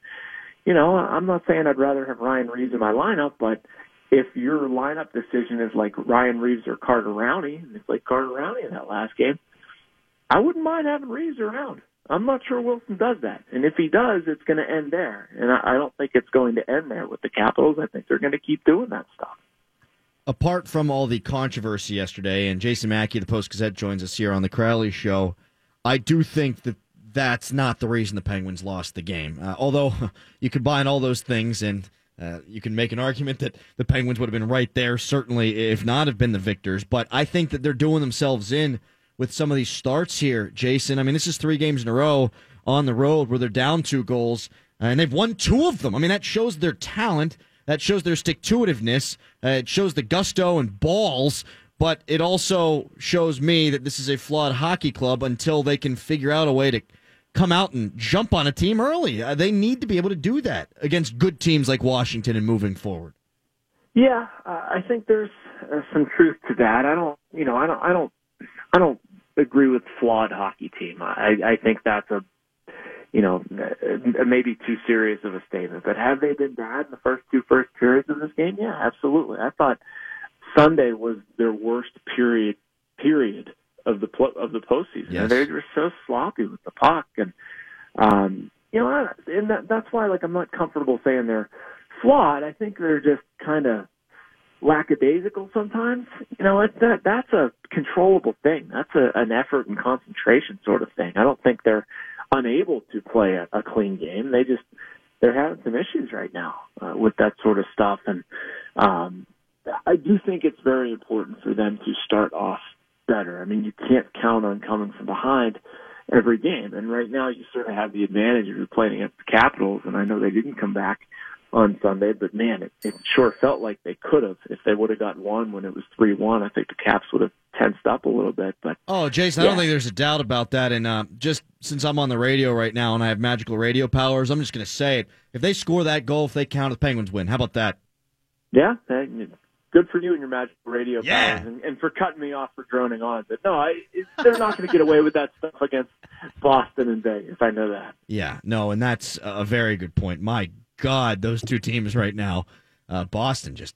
you 0.66 0.74
know, 0.74 0.96
I'm 0.96 1.26
not 1.26 1.44
saying 1.48 1.66
I'd 1.68 1.78
rather 1.78 2.06
have 2.06 2.20
Ryan 2.20 2.48
Reaves 2.48 2.74
in 2.74 2.80
my 2.80 2.92
lineup, 2.92 3.34
but 3.40 3.62
if 4.10 4.26
your 4.36 4.68
lineup 4.68 5.12
decision 5.12 5.62
is 5.62 5.72
like 5.76 5.98
Ryan 5.98 6.40
Reaves 6.40 6.64
or 6.68 6.78
Carter 6.78 7.10
Rowney, 7.10 7.62
and 7.62 7.76
it's 7.76 7.88
like 7.90 8.04
Carter 8.06 8.30
Rowney 8.30 8.66
in 8.66 8.72
that 8.72 8.88
last 8.88 9.16
game, 9.18 9.38
I 10.30 10.40
wouldn't 10.40 10.64
mind 10.64 10.88
having 10.88 11.10
Reaves 11.10 11.40
around. 11.40 11.82
I'm 12.10 12.26
not 12.26 12.42
sure 12.48 12.62
Wilson 12.62 12.98
does 12.98 13.18
that. 13.22 13.44
And 13.52 13.66
if 13.66 13.74
he 13.76 13.90
does, 13.90 14.24
it's 14.28 14.44
going 14.44 14.58
to 14.58 14.70
end 14.70 14.92
there. 14.92 15.30
And 15.38 15.52
I, 15.52 15.72
I 15.72 15.74
don't 15.74 15.96
think 15.98 16.12
it's 16.14 16.30
going 16.30 16.56
to 16.56 16.70
end 16.70 16.90
there 16.90 17.08
with 17.08 17.22
the 17.22 17.30
Capitals. 17.30 17.78
I 17.82 17.88
think 17.88 18.06
they're 18.08 18.20
going 18.20 18.32
to 18.32 18.40
keep 18.40 18.64
doing 18.64 18.90
that 18.92 19.06
stuff. 19.16 19.38
Apart 20.28 20.68
from 20.68 20.92
all 20.92 21.08
the 21.08 21.22
controversy 21.22 21.96
yesterday, 21.96 22.50
and 22.50 22.60
Jason 22.60 22.90
Mackey, 22.90 23.18
the 23.18 23.26
Post 23.26 23.50
Gazette, 23.50 23.74
joins 23.74 24.04
us 24.04 24.18
here 24.18 24.34
on 24.34 24.42
the 24.42 24.50
Crowley 24.50 24.92
Show, 24.92 25.36
I 25.86 25.98
do 25.98 26.22
think 26.22 26.64
that 26.64 26.76
that's 27.14 27.54
not 27.54 27.80
the 27.80 27.88
reason 27.88 28.16
the 28.16 28.22
Penguins 28.22 28.62
lost 28.62 28.96
the 28.96 29.02
game. 29.02 29.40
Uh, 29.42 29.56
although 29.58 29.94
you 30.42 30.50
combine 30.50 30.86
all 30.86 31.00
those 31.00 31.22
things 31.22 31.64
and 31.64 31.90
uh, 32.22 32.40
you 32.48 32.60
can 32.60 32.76
make 32.76 32.92
an 32.92 33.00
argument 33.00 33.40
that 33.40 33.56
the 33.78 33.86
Penguins 33.86 34.20
would 34.20 34.28
have 34.28 34.40
been 34.40 34.50
right 34.50 34.74
there, 34.74 34.98
certainly, 34.98 35.70
if 35.70 35.86
not 35.86 36.08
have 36.08 36.18
been 36.18 36.32
the 36.32 36.40
victors. 36.40 36.84
But 36.84 37.08
I 37.10 37.26
think 37.26 37.52
that 37.52 37.64
they're 37.64 37.74
doing 37.74 38.02
themselves 38.02 38.52
in 38.52 38.80
with 39.18 39.32
some 39.32 39.52
of 39.52 39.56
these 39.56 39.70
starts 39.70 40.20
here, 40.20 40.50
Jason. 40.50 41.00
I 41.00 41.04
mean, 41.04 41.14
this 41.14 41.28
is 41.28 41.38
three 41.38 41.58
games 41.58 41.82
in 41.82 41.88
a 41.88 41.94
row 41.94 42.32
on 42.66 42.86
the 42.86 42.94
road 42.94 43.30
where 43.30 43.40
they're 43.40 43.50
down 43.50 43.84
two 43.84 44.04
goals, 44.04 44.50
and 44.80 45.00
they've 45.00 45.14
won 45.14 45.36
two 45.36 45.68
of 45.68 45.82
them. 45.82 45.96
I 45.96 46.00
mean, 46.00 46.10
that 46.10 46.26
shows 46.26 46.58
their 46.58 46.74
talent. 46.74 47.38
That 47.68 47.82
shows 47.82 48.04
their 48.04 48.16
stick 48.16 48.42
to. 48.44 48.64
Uh, 48.64 49.48
it 49.48 49.70
shows 49.70 49.94
the 49.94 50.02
gusto 50.02 50.58
and 50.58 50.80
balls, 50.80 51.46
but 51.78 52.02
it 52.08 52.22
also 52.22 52.90
shows 52.98 53.40
me 53.40 53.70
that 53.70 53.84
this 53.84 54.00
is 54.00 54.10
a 54.10 54.18
flawed 54.18 54.54
hockey 54.54 54.92
club 54.92 55.22
until 55.22 55.62
they 55.64 55.78
can 55.78 55.96
figure 55.96 56.32
out 56.32 56.48
a 56.48 56.54
way 56.54 56.72
to 56.72 56.82
come 57.34 57.52
out 57.52 57.74
and 57.74 57.96
jump 57.96 58.34
on 58.34 58.48
a 58.48 58.52
team 58.52 58.82
early. 58.82 59.22
Uh, 59.22 59.36
they 59.36 59.52
need 59.52 59.82
to 59.82 59.88
be 59.88 59.98
able 59.98 60.10
to 60.10 60.16
do 60.16 60.42
that 60.42 60.70
against 60.82 61.18
good 61.18 61.40
teams 61.40 61.68
like 61.68 61.84
Washington 61.84 62.36
and 62.36 62.46
moving 62.46 62.74
forward. 62.74 63.14
Yeah, 63.94 64.28
uh, 64.46 64.50
I 64.50 64.84
think 64.88 65.06
there's 65.08 65.30
uh, 65.64 65.82
some 65.94 66.08
truth 66.16 66.38
to 66.48 66.56
that. 66.56 66.86
I 66.86 66.96
don't, 66.96 67.20
you 67.34 67.46
know, 67.46 67.56
I 67.56 67.68
don't, 67.68 67.80
I 67.84 67.94
don't, 67.94 68.12
I 68.74 68.80
don't 68.80 69.00
agree 69.38 69.68
with 69.68 69.84
flawed 70.00 70.32
hockey 70.32 70.72
team. 70.80 71.02
I, 71.02 71.36
I 71.46 71.56
think 71.62 71.80
that's 71.84 72.10
a, 72.12 72.24
you 73.12 73.22
know, 73.22 73.44
uh, 73.52 74.24
maybe 74.26 74.56
too 74.56 74.76
serious 74.86 75.20
of 75.24 75.34
a 75.34 75.44
statement. 75.48 75.84
But 75.86 75.96
have 75.96 76.20
they 76.20 76.34
been 76.34 76.56
bad 76.56 76.86
in 76.86 76.92
the 76.92 76.98
first 76.98 77.24
two 77.32 77.42
first 77.48 77.70
periods 77.80 78.10
of 78.10 78.20
this 78.20 78.32
game? 78.36 78.58
Yeah, 78.60 78.74
absolutely. 78.76 79.38
I 79.40 79.50
thought 79.58 79.80
Sunday 80.56 80.92
was 80.92 81.18
their 81.38 81.54
worst 81.54 81.92
period 82.16 82.56
period 82.98 83.52
of 83.86 84.02
the 84.02 84.08
of 84.36 84.52
the 84.52 84.60
postseason. 84.60 85.12
Yes. 85.12 85.30
They 85.30 85.46
were 85.46 85.64
so 85.74 85.92
sloppy 86.06 86.46
with 86.46 86.64
the 86.64 86.72
puck, 86.72 87.08
and 87.18 87.34
um, 87.98 88.52
you 88.72 88.80
know, 88.80 89.08
and 89.28 89.50
that, 89.50 89.68
that's 89.70 89.88
why 89.92 90.08
like 90.08 90.24
I'm 90.24 90.34
not 90.34 90.52
comfortable 90.52 91.00
saying 91.04 91.28
they're 91.28 91.50
flawed. 92.02 92.44
I 92.44 92.54
think 92.54 92.78
they're 92.78 93.00
just 93.00 93.24
kind 93.44 93.66
of 93.66 93.88
lackadaisical 94.62 95.50
sometimes. 95.54 96.08
You 96.38 96.44
know, 96.44 96.62
it, 96.62 96.80
that 96.80 97.02
that's 97.04 97.32
a 97.32 97.52
controllable 97.72 98.36
thing. 98.44 98.70
That's 98.74 98.94
a, 98.96 99.12
an 99.16 99.32
effort 99.32 99.68
and 99.68 99.78
concentration 99.78 100.60
sort 100.66 100.82
of 100.82 100.90
thing. 100.96 101.14
I 101.16 101.24
don't 101.24 101.42
think 101.42 101.64
they're 101.64 101.88
unable 102.32 102.82
to 102.94 103.02
play 103.02 103.36
a, 103.36 103.48
a 103.58 103.64
clean 103.64 103.98
game. 103.98 104.32
They 104.32 104.44
just 104.44 104.64
they're 105.20 105.34
having 105.34 105.64
some 105.64 105.76
issues 105.76 106.12
right 106.14 106.34
now 106.34 106.56
uh, 106.82 106.94
with 106.96 107.16
that 107.18 107.34
sort 107.44 107.60
of 107.60 107.66
stuff, 107.74 108.00
and 108.06 108.24
um, 108.76 109.26
I 109.86 109.96
do 109.96 110.20
think 110.26 110.44
it's 110.44 110.60
very 110.64 110.92
important 110.92 111.42
for 111.44 111.54
them 111.54 111.78
to 111.78 111.94
start 112.06 112.34
off 112.34 112.60
better. 113.08 113.42
I 113.42 113.46
mean, 113.46 113.64
you 113.64 113.72
can't 113.72 114.08
count 114.22 114.46
on 114.46 114.60
coming 114.60 114.94
from 114.96 115.06
behind 115.06 115.60
every 116.12 116.38
game. 116.38 116.74
And 116.74 116.92
right 116.92 117.10
now, 117.10 117.30
you 117.30 117.44
sort 117.54 117.68
of 117.68 117.76
have 117.76 117.94
the 117.94 118.04
advantage 118.04 118.48
of 118.50 118.70
playing 118.70 118.96
against 118.96 119.18
the 119.18 119.32
Capitals. 119.32 119.82
And 119.86 119.96
I 119.96 120.06
know 120.06 120.20
they 120.20 120.30
didn't 120.30 120.60
come 120.60 120.74
back 120.74 121.00
on 121.54 121.80
Sunday, 121.82 122.14
but 122.14 122.34
man, 122.34 122.64
it, 122.64 122.72
it 122.84 122.94
sure 123.16 123.34
felt 123.40 123.62
like 123.62 123.80
they 123.84 123.96
could 123.96 124.24
have. 124.24 124.38
If 124.50 124.60
they 124.66 124.74
would 124.74 124.90
have 124.90 125.00
got 125.00 125.18
one 125.18 125.52
when 125.52 125.66
it 125.66 125.74
was 125.74 125.84
three 125.96 126.14
one, 126.14 126.44
I 126.44 126.50
think 126.50 126.68
the 126.68 126.76
Caps 126.76 127.06
would 127.14 127.22
have 127.22 127.32
tensed 127.58 127.86
up 127.86 128.06
a 128.06 128.10
little 128.10 128.34
bit. 128.34 128.56
But 128.62 128.78
oh, 128.88 129.10
Jason, 129.10 129.44
I 129.44 129.46
don't 129.48 129.58
think 129.58 129.70
there's 129.70 129.86
a 129.86 129.92
doubt 129.92 130.22
about 130.22 130.52
that. 130.52 130.72
And 130.72 130.86
uh, 130.86 131.06
just 131.18 131.44
since 131.62 131.84
I'm 131.86 132.00
on 132.00 132.10
the 132.10 132.18
radio 132.18 132.52
right 132.52 132.74
now 132.74 132.96
and 132.96 133.04
I 133.04 133.08
have 133.08 133.20
magical 133.20 133.58
radio 133.58 133.88
powers, 133.88 134.30
I'm 134.30 134.40
just 134.40 134.54
going 134.54 134.66
to 134.66 134.72
say 134.72 135.00
it. 135.00 135.08
If 135.34 135.42
they 135.42 135.54
score 135.54 135.84
that 135.86 136.06
goal, 136.06 136.26
if 136.26 136.34
they 136.34 136.46
count, 136.46 136.72
the 136.72 136.78
Penguins 136.78 137.12
win. 137.12 137.28
How 137.28 137.36
about 137.36 137.54
that? 137.54 137.78
Yeah, 138.52 138.76
good 139.78 139.90
for 139.90 140.02
you 140.02 140.12
and 140.12 140.20
your 140.20 140.30
magical 140.30 140.72
radio 140.72 141.02
yeah. 141.04 141.38
powers, 141.38 141.48
and, 141.48 141.62
and, 141.64 141.80
for 141.80 141.90
cutting 141.90 142.20
me 142.20 142.34
off 142.34 142.50
for 142.56 142.66
droning 142.70 143.02
on. 143.02 143.26
But 143.28 143.40
no, 143.44 143.54
I, 143.54 143.74
they're 144.24 144.38
not 144.38 144.58
going 144.58 144.68
to 144.68 144.72
get 144.72 144.82
away 144.82 145.02
with 145.02 145.14
that 145.14 145.32
stuff 145.38 145.62
against 145.62 145.92
Boston 146.42 146.90
and 146.90 147.04
Vegas. 147.04 147.38
I 147.42 147.52
know 147.52 147.70
that. 147.70 147.96
Yeah, 148.08 148.40
no, 148.44 148.72
and 148.72 148.82
that's 148.82 149.20
a 149.22 149.44
very 149.44 149.78
good 149.78 149.96
point. 149.96 150.22
My 150.22 150.50
God, 150.78 151.22
those 151.22 151.42
two 151.42 151.60
teams 151.60 151.96
right 151.96 152.16
now, 152.16 152.46
uh, 152.90 153.06
Boston 153.06 153.56
just 153.56 153.76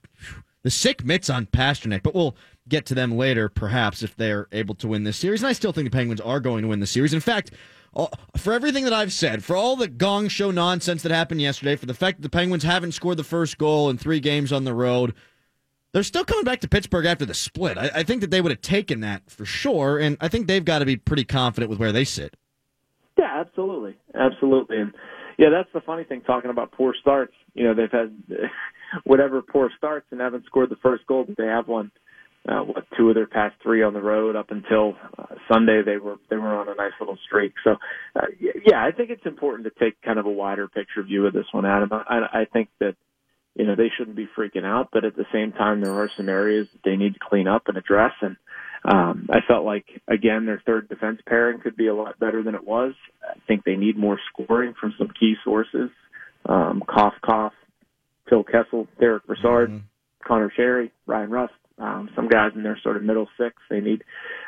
the 0.64 0.70
sick 0.70 1.04
mitts 1.04 1.30
on 1.30 1.48
Pastrnak, 1.48 2.04
but 2.04 2.14
we'll 2.14 2.36
get 2.68 2.86
to 2.88 2.96
them 2.96 3.18
later, 3.18 3.50
perhaps 3.50 4.04
if 4.04 4.16
they're 4.16 4.48
able 4.52 4.76
to 4.76 4.88
win 4.88 5.04
this 5.04 5.18
series. 5.18 5.42
And 5.42 5.50
I 5.50 5.54
still 5.54 5.72
think 5.72 5.86
the 5.86 5.96
Penguins 5.96 6.22
are 6.22 6.40
going 6.40 6.62
to 6.62 6.68
win 6.68 6.80
the 6.80 6.88
series. 6.88 7.14
In 7.14 7.20
fact. 7.20 7.52
For 8.38 8.54
everything 8.54 8.86
that 8.86 8.94
I've 8.94 9.12
said, 9.12 9.44
for 9.44 9.54
all 9.54 9.76
the 9.76 9.90
gong 9.90 10.30
show 10.30 10.50
nonsense 10.50 11.04
that 11.04 11.12
happened 11.12 11.42
yesterday, 11.42 11.76
for 11.76 11.88
the 11.88 11.94
fact 11.94 12.20
that 12.20 12.22
the 12.22 12.30
Penguins 12.30 12.64
haven't 12.64 12.94
scored 12.94 13.18
the 13.18 13.24
first 13.26 13.58
goal 13.58 13.90
in 13.90 13.98
three 13.98 14.22
games 14.22 14.54
on 14.54 14.64
the 14.64 14.74
road, 14.74 15.14
they're 15.92 16.04
still 16.04 16.24
coming 16.24 16.46
back 16.46 16.62
to 16.62 16.68
Pittsburgh 16.68 17.06
after 17.06 17.26
the 17.26 17.34
split. 17.34 17.78
I, 17.78 17.92
I, 17.96 18.04
think 18.04 18.22
that 18.22 18.32
they 18.32 18.42
would 18.42 18.52
have 18.52 18.62
taken 18.62 19.02
that 19.02 19.30
for 19.30 19.46
sure, 19.46 20.00
and 20.00 20.18
I 20.22 20.28
think 20.28 20.48
they've 20.48 20.64
got 20.64 20.80
to 20.80 20.86
be 20.86 20.96
pretty 20.96 21.26
confident 21.26 21.70
with 21.70 21.80
where 21.80 21.92
they 21.92 22.06
sit. 22.06 22.36
Yeah, 23.18 23.30
absolutely, 23.40 23.98
absolutely, 24.16 24.78
and 24.78 24.94
yeah, 25.38 25.50
that's 25.50 25.70
the 25.74 25.82
funny 25.82 26.04
thing. 26.04 26.22
Talking 26.22 26.52
about 26.52 26.72
poor 26.72 26.94
starts, 27.00 27.34
you 27.54 27.64
know, 27.64 27.74
they've 27.74 27.92
had 27.92 28.16
whatever 29.04 29.42
poor 29.42 29.70
starts 29.78 30.08
and 30.12 30.22
haven't 30.22 30.46
scored 30.46 30.70
the 30.70 30.78
first 30.78 31.06
goal, 31.08 31.26
but 31.26 31.38
they 31.38 31.48
have 31.48 31.68
won 31.68 31.92
uh, 32.48 32.62
what 32.62 32.86
two 32.98 33.10
of 33.10 33.16
their 33.16 33.28
past 33.28 33.56
three 33.62 33.84
on 33.84 33.94
the 33.94 34.02
road 34.02 34.36
up 34.36 34.52
until 34.52 34.96
uh, 35.18 35.36
Sunday. 35.52 35.82
They 35.84 35.98
were 35.98 36.16
they 36.30 36.38
were 36.38 36.56
on 36.56 36.68
a 36.68 36.76
nice 36.76 36.94
little 37.00 37.18
streak. 37.26 37.54
So, 37.64 37.76
uh, 38.16 38.28
yeah, 38.66 38.84
I 38.84 38.92
think 38.92 39.10
it's 39.10 39.26
important 39.26 39.66
to 39.66 39.84
take 39.84 40.02
kind 40.02 40.20
of 40.20 40.26
a 40.26 40.32
wider 40.32 40.68
picture 40.68 41.04
view 41.04 41.26
of 41.26 41.34
this 41.34 41.46
one, 41.52 41.66
Adam. 41.66 41.90
I, 41.92 42.42
I 42.42 42.46
think 42.52 42.70
that 42.80 42.96
you 43.56 43.66
know, 43.66 43.76
they 43.76 43.92
shouldn't 43.98 44.16
be 44.16 44.28
freaking 44.38 44.64
out, 44.64 44.90
but 44.94 45.04
at 45.04 45.16
the 45.16 45.26
same 45.34 45.52
time, 45.52 45.82
there 45.82 45.94
are 45.94 46.10
some 46.16 46.30
areas 46.30 46.68
that 46.72 46.84
they 46.84 46.96
need 46.96 47.14
to 47.14 47.20
clean 47.20 47.48
up 47.48 47.68
and 47.68 47.78
address. 47.78 48.14
And 48.22 48.38
um, 48.84 49.28
I 49.30 49.40
felt 49.48 49.64
like, 49.64 49.86
again, 50.08 50.46
their 50.46 50.62
third 50.66 50.90
defense 50.90 51.20
pairing 51.28 51.60
could 51.60 51.76
be 51.76 51.88
a 51.88 51.96
lot 51.96 52.20
better 52.20 52.42
than 52.42 52.56
it 52.56 52.66
was. 52.66 52.94
I 53.24 53.38
think 53.48 53.64
they 53.64 53.76
need 53.76 53.98
more 53.98 54.20
scoring 54.32 54.74
from 54.80 54.94
some 54.98 55.10
key 55.20 55.36
sources. 55.44 55.90
Um, 56.46 56.82
cough, 56.88 57.14
cough, 57.24 57.54
Phil 58.28 58.44
Kessel, 58.44 58.88
Derek 59.00 59.28
Brassard, 59.28 59.70
mm-hmm. 59.70 59.86
Conor 60.26 60.52
Sheary, 60.58 60.90
Ryan 61.06 61.30
Rust, 61.30 61.54
um, 61.78 62.10
some 62.16 62.28
guys 62.28 62.52
in 62.56 62.64
their 62.64 62.80
sort 62.82 62.98
of 62.98 63.04
middle 63.04 63.28
six. 63.38 63.56
They 63.70 63.82
need 63.82 64.04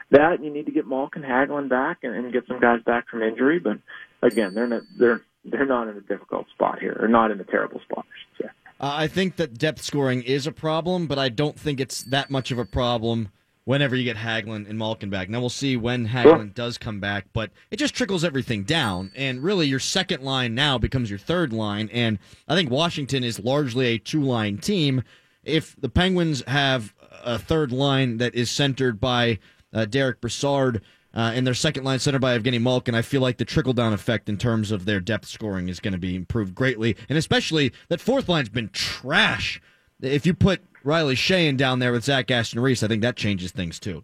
that. 0.10 0.44
You 0.44 0.52
need 0.52 0.66
to 0.66 0.72
get 0.72 0.88
Malkin 0.88 1.22
Hagelin 1.22 1.70
back 1.70 2.00
and, 2.02 2.16
and 2.16 2.34
get 2.34 2.48
some 2.48 2.60
guys 2.60 2.82
back 2.84 3.10
from 3.10 3.22
injury. 3.22 3.60
But 3.60 3.78
again, 4.24 4.56
they're 4.56 4.68
not, 4.68 4.82
they're, 4.98 5.22
they're 5.46 5.66
not 5.66 5.88
in 5.90 5.98
a 5.98 6.02
difficult 6.02 6.48
spot 6.56 6.80
here, 6.80 6.98
or 7.00 7.08
not 7.08 7.30
in 7.30 7.40
a 7.40 7.44
terrible 7.44 7.82
spot, 7.82 8.06
I. 8.40 8.50
Uh, 8.80 8.94
I 8.96 9.08
think 9.08 9.36
that 9.36 9.58
depth 9.58 9.82
scoring 9.82 10.24
is 10.24 10.48
a 10.48 10.52
problem, 10.52 11.06
but 11.06 11.20
I 11.20 11.30
don't 11.30 11.58
think 11.58 11.80
it's 11.80 12.02
that 12.04 12.32
much 12.32 12.52
of 12.52 12.58
a 12.58 12.66
problem 12.66 13.30
whenever 13.66 13.96
you 13.96 14.04
get 14.04 14.18
Hagelin 14.18 14.70
and 14.70 14.78
Malkin 14.78 15.10
back. 15.10 15.30
Now 15.30 15.40
we'll 15.40 15.50
see 15.50 15.78
when 15.78 16.08
Hagelin 16.08 16.38
sure. 16.38 16.46
does 16.46 16.78
come 16.78 17.00
back, 17.00 17.28
but 17.34 17.52
it 17.72 17.78
just 17.78 17.94
trickles 17.94 18.24
everything 18.24 18.64
down. 18.64 19.12
And 19.16 19.42
really, 19.44 19.68
your 19.68 19.80
second 19.80 20.24
line 20.24 20.54
now 20.54 20.78
becomes 20.78 21.10
your 21.10 21.20
third 21.20 21.54
line. 21.54 21.90
And 21.92 22.20
I 22.48 22.56
think 22.56 22.70
Washington 22.70 23.24
is 23.24 23.40
largely 23.40 23.88
a 23.88 23.98
two 23.98 24.22
line 24.22 24.58
team. 24.58 25.04
If 25.44 25.76
the 25.80 25.90
Penguins 25.90 26.44
have 26.48 26.94
a 27.24 27.40
third 27.40 27.72
line 27.72 28.18
that 28.18 28.36
is 28.36 28.50
centered 28.50 29.00
by 29.00 29.40
uh, 29.74 29.86
Derek 29.86 30.22
Brassard, 30.22 30.82
uh, 31.16 31.32
and 31.36 31.46
their 31.46 31.54
second 31.54 31.84
line 31.84 32.00
center 32.00 32.18
by 32.20 32.38
Evgeny 32.38 32.60
Malkin, 32.60 32.96
I 32.96 33.04
feel 33.04 33.22
like 33.22 33.38
the 33.38 33.46
trickle 33.46 33.74
down 33.74 33.94
effect 33.94 34.30
in 34.30 34.38
terms 34.38 34.72
of 34.72 34.86
their 34.86 35.00
depth 35.00 35.28
scoring 35.28 35.70
is 35.70 35.80
going 35.80 35.92
to 35.92 36.00
be 36.00 36.16
improved 36.16 36.56
greatly. 36.56 36.98
And 37.08 37.18
especially 37.18 37.72
that 37.90 38.02
fourth 38.02 38.28
line's 38.28 38.50
been 38.50 38.70
trash. 38.70 39.62
If 40.04 40.26
you 40.26 40.34
put 40.34 40.62
Riley 40.84 41.16
Sheahan 41.16 41.58
down 41.58 41.80
there 41.80 41.92
with 41.92 42.04
Zach 42.04 42.30
Aston 42.30 42.60
Reese, 42.60 42.84
I 42.84 42.88
think 42.88 43.02
that 43.02 43.16
changes 43.16 43.52
things 43.52 43.80
too. 43.80 44.04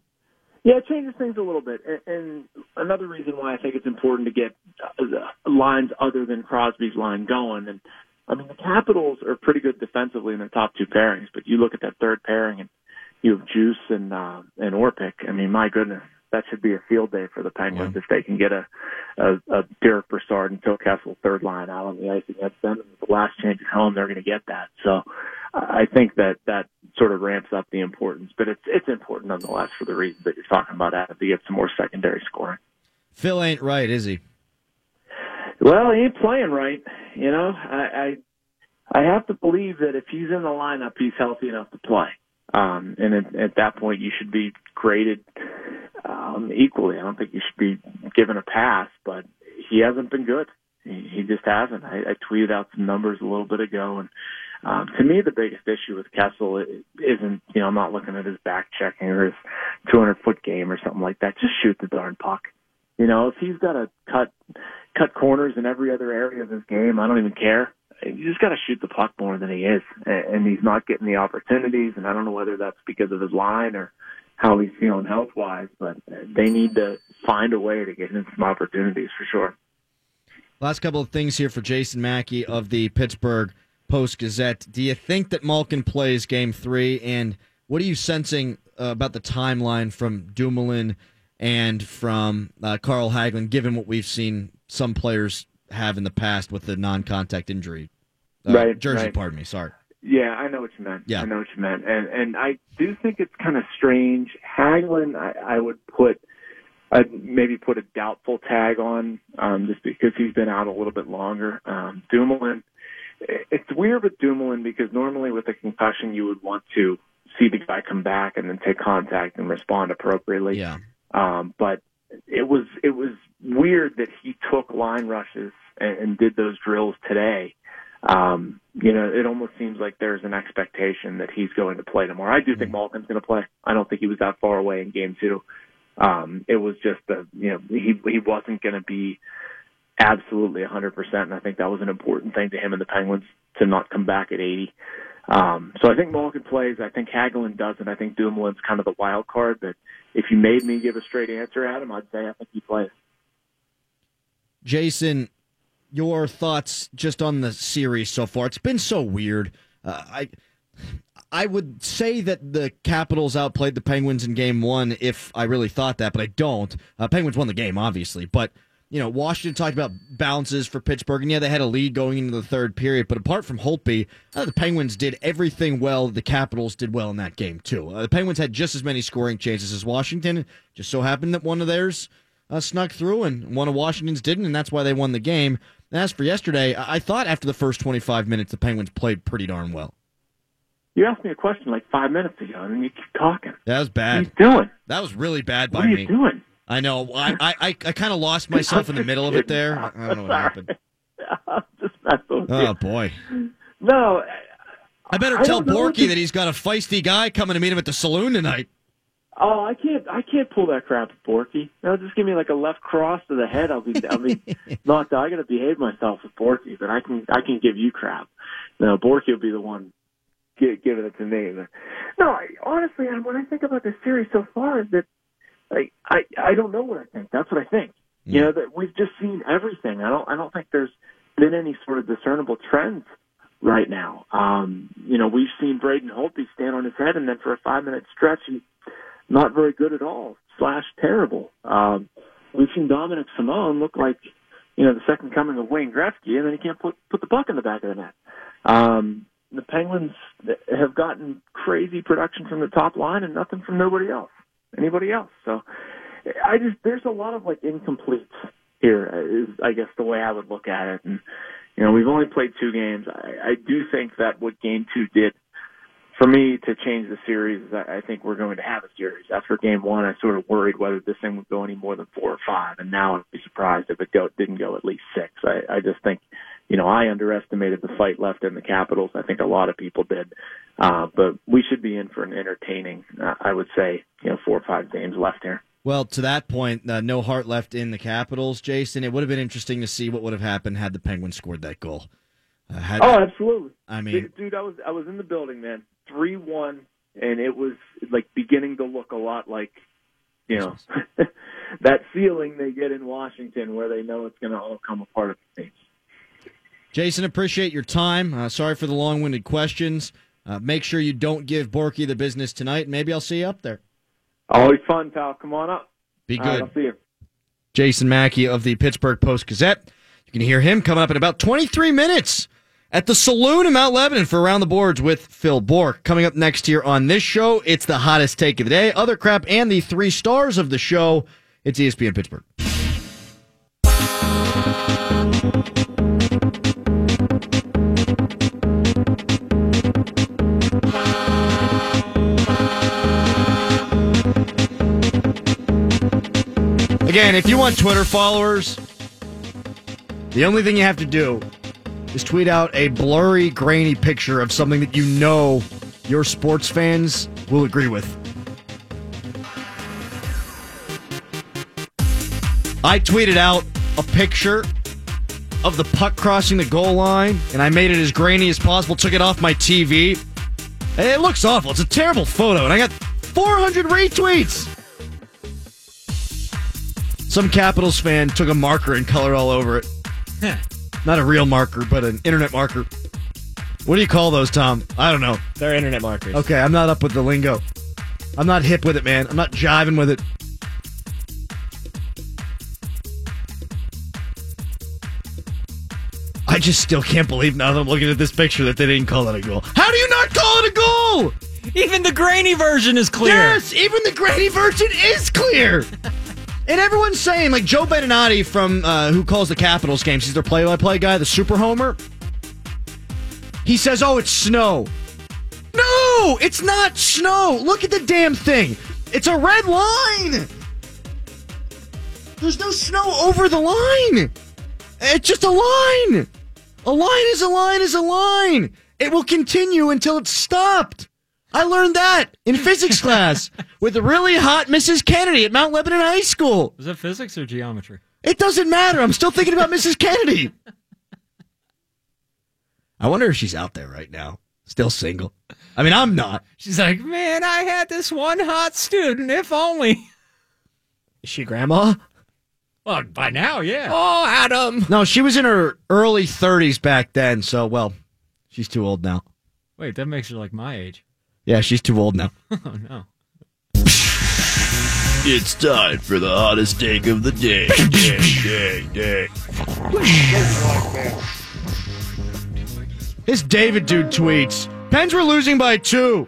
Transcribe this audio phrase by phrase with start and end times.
[0.63, 1.81] Yeah, it changes things a little bit.
[2.05, 6.95] And another reason why I think it's important to get uh, lines other than Crosby's
[6.95, 7.67] line going.
[7.67, 7.79] And
[8.27, 11.57] I mean, the Capitals are pretty good defensively in their top two pairings, but you
[11.57, 12.69] look at that third pairing and
[13.21, 15.27] you have Djoos and uh, and Orpik.
[15.27, 18.01] I mean, my goodness, that should be a field day for the Penguins yeah.
[18.01, 18.67] if they can get a,
[19.17, 22.83] a, a Derek Brassard and Phil Kessel third line out on the ice against them.
[23.05, 24.69] The last change at home, they're going to get that.
[24.83, 25.03] So
[25.53, 29.69] I think that that sort of ramps up the importance, but it's it's important nonetheless
[29.77, 32.59] for the reasons that you're talking about, Adam, to get some more secondary scoring.
[33.13, 34.19] Phil ain't right, is he?
[35.59, 36.81] Well, he ain't playing right.
[37.15, 38.17] You know, I
[38.93, 41.79] I, I have to believe that if he's in the lineup, he's healthy enough to
[41.79, 42.09] play.
[42.53, 45.23] Um, and at, at that point, you should be graded
[46.03, 46.97] um, equally.
[46.97, 47.81] I don't think you should be
[48.15, 49.25] given a pass, but
[49.69, 50.47] he hasn't been good.
[50.83, 51.83] He, he just hasn't.
[51.83, 54.09] I, I tweeted out some numbers a little bit ago, and
[54.63, 58.25] um, to me, the biggest issue with Kessel isn't, you know, I'm not looking at
[58.25, 59.33] his back checking or his
[59.91, 61.35] 200 foot game or something like that.
[61.39, 62.41] Just shoot the darn puck.
[62.97, 64.33] You know, if he's got to cut
[64.97, 67.73] cut corners in every other area of his game, I don't even care.
[68.03, 71.07] You just got to shoot the puck more than he is, and he's not getting
[71.07, 71.93] the opportunities.
[71.97, 73.91] And I don't know whether that's because of his line or
[74.35, 78.25] how he's feeling health wise, but they need to find a way to get him
[78.35, 79.57] some opportunities for sure.
[80.61, 83.53] Last couple of things here for Jason Mackey of the Pittsburgh
[83.89, 84.65] Post Gazette.
[84.69, 89.13] Do you think that Malkin plays Game Three, and what are you sensing uh, about
[89.13, 90.95] the timeline from Dumoulin
[91.39, 96.51] and from uh, Carl Hagelin, given what we've seen some players have in the past
[96.51, 97.89] with the non-contact injury?
[98.47, 99.05] Uh, right, jersey.
[99.05, 99.13] Right.
[99.13, 99.43] Pardon me.
[99.43, 99.71] Sorry.
[100.01, 101.03] Yeah, I know what you meant.
[101.07, 101.21] Yeah.
[101.21, 104.29] I know what you meant, and and I do think it's kind of strange.
[104.57, 106.21] Hagelin, I, I would put,
[106.89, 110.93] I'd maybe put a doubtful tag on, um, just because he's been out a little
[110.93, 111.61] bit longer.
[111.65, 112.63] Um, Dumoulin,
[113.19, 116.97] it's weird with Dumoulin because normally with a concussion you would want to
[117.37, 120.57] see the guy come back and then take contact and respond appropriately.
[120.57, 120.77] Yeah.
[121.13, 121.81] Um, but
[122.27, 123.11] it was it was
[123.43, 127.55] weird that he took line rushes and, and did those drills today
[128.03, 132.07] um, you know, it almost seems like there's an expectation that he's going to play
[132.07, 132.35] tomorrow.
[132.35, 133.41] I do think Malkin's going to play.
[133.63, 135.43] I don't think he was that far away in game two.
[135.97, 139.19] Um, it was just a, you know, he, he wasn't going to be
[139.99, 140.93] absolutely 100%.
[141.13, 143.25] And I think that was an important thing to him and the Penguins
[143.57, 144.73] to not come back at 80.
[145.27, 146.77] Um, so I think Malkin plays.
[146.81, 147.87] I think Hagelin doesn't.
[147.87, 149.57] I think Dumoulin's kind of the wild card.
[149.59, 149.75] But
[150.13, 152.89] if you made me give a straight answer Adam, I'd say I think he plays.
[154.63, 155.29] Jason,
[155.91, 158.45] your thoughts just on the series so far.
[158.47, 159.51] It's been so weird.
[159.83, 160.29] Uh, I
[161.31, 165.69] I would say that the Capitals outplayed the Penguins in Game One if I really
[165.69, 166.75] thought that, but I don't.
[166.97, 168.51] Uh, Penguins won the game, obviously, but
[168.89, 172.17] you know Washington talked about bounces for Pittsburgh, and yeah, they had a lead going
[172.17, 173.07] into the third period.
[173.07, 176.07] But apart from Holtby, uh, the Penguins did everything well.
[176.07, 177.89] The Capitals did well in that game too.
[177.89, 180.45] Uh, the Penguins had just as many scoring chances as Washington.
[180.73, 182.09] Just so happened that one of theirs
[182.49, 185.59] uh, snuck through, and one of Washington's didn't, and that's why they won the game.
[185.91, 189.47] And as for yesterday, I thought after the first 25 minutes, the Penguins played pretty
[189.47, 189.93] darn well.
[190.95, 193.53] You asked me a question like five minutes ago, and you keep talking.
[193.65, 194.31] That was bad.
[194.37, 194.69] What are you doing?
[194.87, 196.05] That was really bad by what are you me.
[196.07, 196.41] doing?
[196.69, 197.11] I know.
[197.13, 199.77] I I, I, I kind of lost myself in the middle of it there.
[199.79, 200.77] I don't know what happened.
[201.47, 203.11] I'm just messing with Oh boy!
[203.81, 204.23] No,
[205.09, 207.29] I better I tell don't know what Borky to- that he's got a feisty guy
[207.29, 208.69] coming to meet him at the saloon tonight.
[209.41, 210.05] Oh, I can't.
[210.09, 211.69] I can't pull that crap, Borky.
[211.81, 213.71] No, just give me like a left cross to the head.
[213.71, 213.93] I'll be.
[214.09, 214.41] I'll be
[214.85, 215.25] knocked out.
[215.25, 217.25] I got to behave myself with Borky, but I can.
[217.29, 218.27] I can give you crap.
[218.81, 219.93] No, Borky will be the one
[220.59, 221.53] gi- giving it to me.
[222.19, 225.05] No, I, honestly, I- when I think about this series so far, is that
[225.71, 227.29] like I I don't know what I think.
[227.31, 227.91] That's what I think.
[228.25, 230.01] You know that we've just seen everything.
[230.01, 230.29] I don't.
[230.29, 230.91] I don't think there's
[231.37, 233.05] been any sort of discernible trends
[233.61, 234.25] right now.
[234.31, 237.57] Um, you know, we've seen Braden Holtby stand on his head, and then for a
[237.63, 238.61] five minute stretch, he's
[239.29, 241.51] not very good at all, slash terrible.
[241.63, 242.09] Um,
[242.53, 244.17] we've seen Dominik Simon look like,
[244.75, 247.27] you know, the second coming of Wayne Gretzky, and then he can't put put the
[247.27, 248.13] puck in the back of the net.
[248.65, 250.11] Um, the Penguins
[250.69, 254.29] have gotten crazy production from the top line and nothing from nobody else,
[254.77, 255.29] anybody else.
[255.45, 255.61] So,
[256.45, 258.27] I just there's a lot of like incomplete
[258.79, 259.05] here.
[259.43, 261.19] Is I guess the way I would look at it, and
[261.75, 263.05] you know, we've only played two games.
[263.07, 265.33] I, I do think that what Game Two did
[266.19, 269.25] for me to change the series, I I think we're going to have a series.
[269.33, 272.07] After game one, I sort of worried whether this thing would go any more than
[272.13, 275.01] four or five, and now I'd be surprised if it go, didn't go at least
[275.15, 275.31] six.
[275.43, 276.19] I, I just think,
[276.69, 279.09] you know, I underestimated the fight left in the Capitals.
[279.15, 280.31] I think a lot of people did,
[280.77, 284.37] uh, but we should be in for an entertaining, uh, I would say, you know,
[284.45, 285.63] four or five games left here.
[285.83, 289.03] Well, to that point, uh, no heart left in the Capitals, Jason.
[289.03, 291.61] It would have been interesting to see what would have happened had the Penguins scored
[291.63, 292.05] that goal.
[292.69, 293.71] Uh, had, Oh, absolutely.
[293.87, 295.83] I mean, dude, I was I was in the building, man.
[296.07, 296.81] Three one,
[297.19, 297.73] and it was
[298.11, 299.71] like beginning to look a lot like,
[300.47, 300.75] you know,
[301.81, 305.31] that feeling they get in Washington where they know it's going to all come apart
[305.31, 305.73] at the seams.
[306.91, 308.33] Jason, appreciate your time.
[308.33, 310.11] Uh, sorry for the long-winded questions.
[310.45, 312.87] Uh, make sure you don't give Borky the business tonight.
[312.87, 313.81] Maybe I'll see you up there.
[314.49, 315.35] Always fun, pal.
[315.35, 315.91] Come on up.
[316.25, 316.61] Be right, good.
[316.63, 316.93] I'll see you.
[317.73, 319.91] Jason Mackey of the Pittsburgh Post Gazette.
[320.25, 322.47] You can hear him coming up in about 23 minutes
[322.91, 326.03] at the Saloon in Mount Lebanon for Around the Boards with Phil Bourque.
[326.03, 329.15] Coming up next here on this show, it's the hottest take of the day, other
[329.15, 331.25] crap, and the three stars of the show.
[331.63, 332.43] It's ESPN Pittsburgh.
[347.19, 348.79] Again, if you want Twitter followers,
[350.29, 351.41] The only thing you have to do
[352.13, 355.61] is tweet out a blurry, grainy picture of something that you know
[356.07, 358.05] your sports fans will agree with.
[362.85, 363.65] I tweeted out
[363.97, 364.63] a picture
[365.65, 368.95] of the puck crossing the goal line, and I made it as grainy as possible,
[368.95, 370.17] took it off my TV.
[370.97, 371.71] It looks awful.
[371.71, 374.78] It's a terrible photo, and I got 400 retweets.
[377.29, 379.87] Some Capitals fan took a marker and colored all over it.
[381.05, 382.87] Not a real marker, but an internet marker.
[383.85, 384.83] What do you call those, Tom?
[384.97, 385.37] I don't know.
[385.55, 386.33] They're internet markers.
[386.33, 387.59] Okay, I'm not up with the lingo.
[388.35, 389.27] I'm not hip with it, man.
[389.27, 390.21] I'm not jiving with it.
[396.47, 399.07] I just still can't believe now that I'm looking at this picture that they didn't
[399.07, 399.61] call it a goal.
[399.75, 401.33] How do you not call it a goal?
[401.75, 403.35] Even the grainy version is clear.
[403.35, 405.85] Yes, even the grainy version is clear.
[406.69, 410.43] and everyone's saying, like Joe Beninati from uh, who calls the Capitals games, he's their
[410.43, 411.97] play-by-play guy, the Super Homer.
[413.65, 414.85] He says, "Oh, it's snow."
[415.73, 417.59] No, it's not snow.
[417.61, 418.77] Look at the damn thing.
[419.11, 420.47] It's a red line.
[422.37, 424.31] There's no snow over the line.
[425.01, 426.27] It's just a line.
[426.85, 428.73] A line is a line is a line.
[428.99, 431.08] It will continue until it's stopped.
[431.51, 435.03] I learned that in physics class with the really hot Mrs.
[435.03, 436.73] Kennedy at Mount Lebanon High School.
[436.77, 437.99] Was that physics or geometry?
[438.23, 438.99] It doesn't matter.
[438.99, 439.97] I'm still thinking about Mrs.
[439.97, 440.51] Kennedy.
[442.99, 445.33] I wonder if she's out there right now, still single.
[445.77, 446.43] I mean, I'm not.
[446.57, 449.31] She's like, man, I had this one hot student.
[449.31, 449.91] If only.
[451.23, 451.95] Is she grandma?
[452.85, 453.89] Well, by now, yeah.
[453.91, 454.85] Oh, Adam.
[454.89, 457.93] No, she was in her early 30s back then, so, well,
[458.49, 459.23] she's too old now.
[459.77, 461.05] Wait, that makes her like my age.
[461.49, 462.29] Yeah, she's too old now.
[462.63, 463.03] Oh no.
[465.25, 467.67] It's time for the hottest take of the day.
[467.89, 469.27] day, day, day.
[473.25, 476.27] This David dude tweets Pens were losing by two.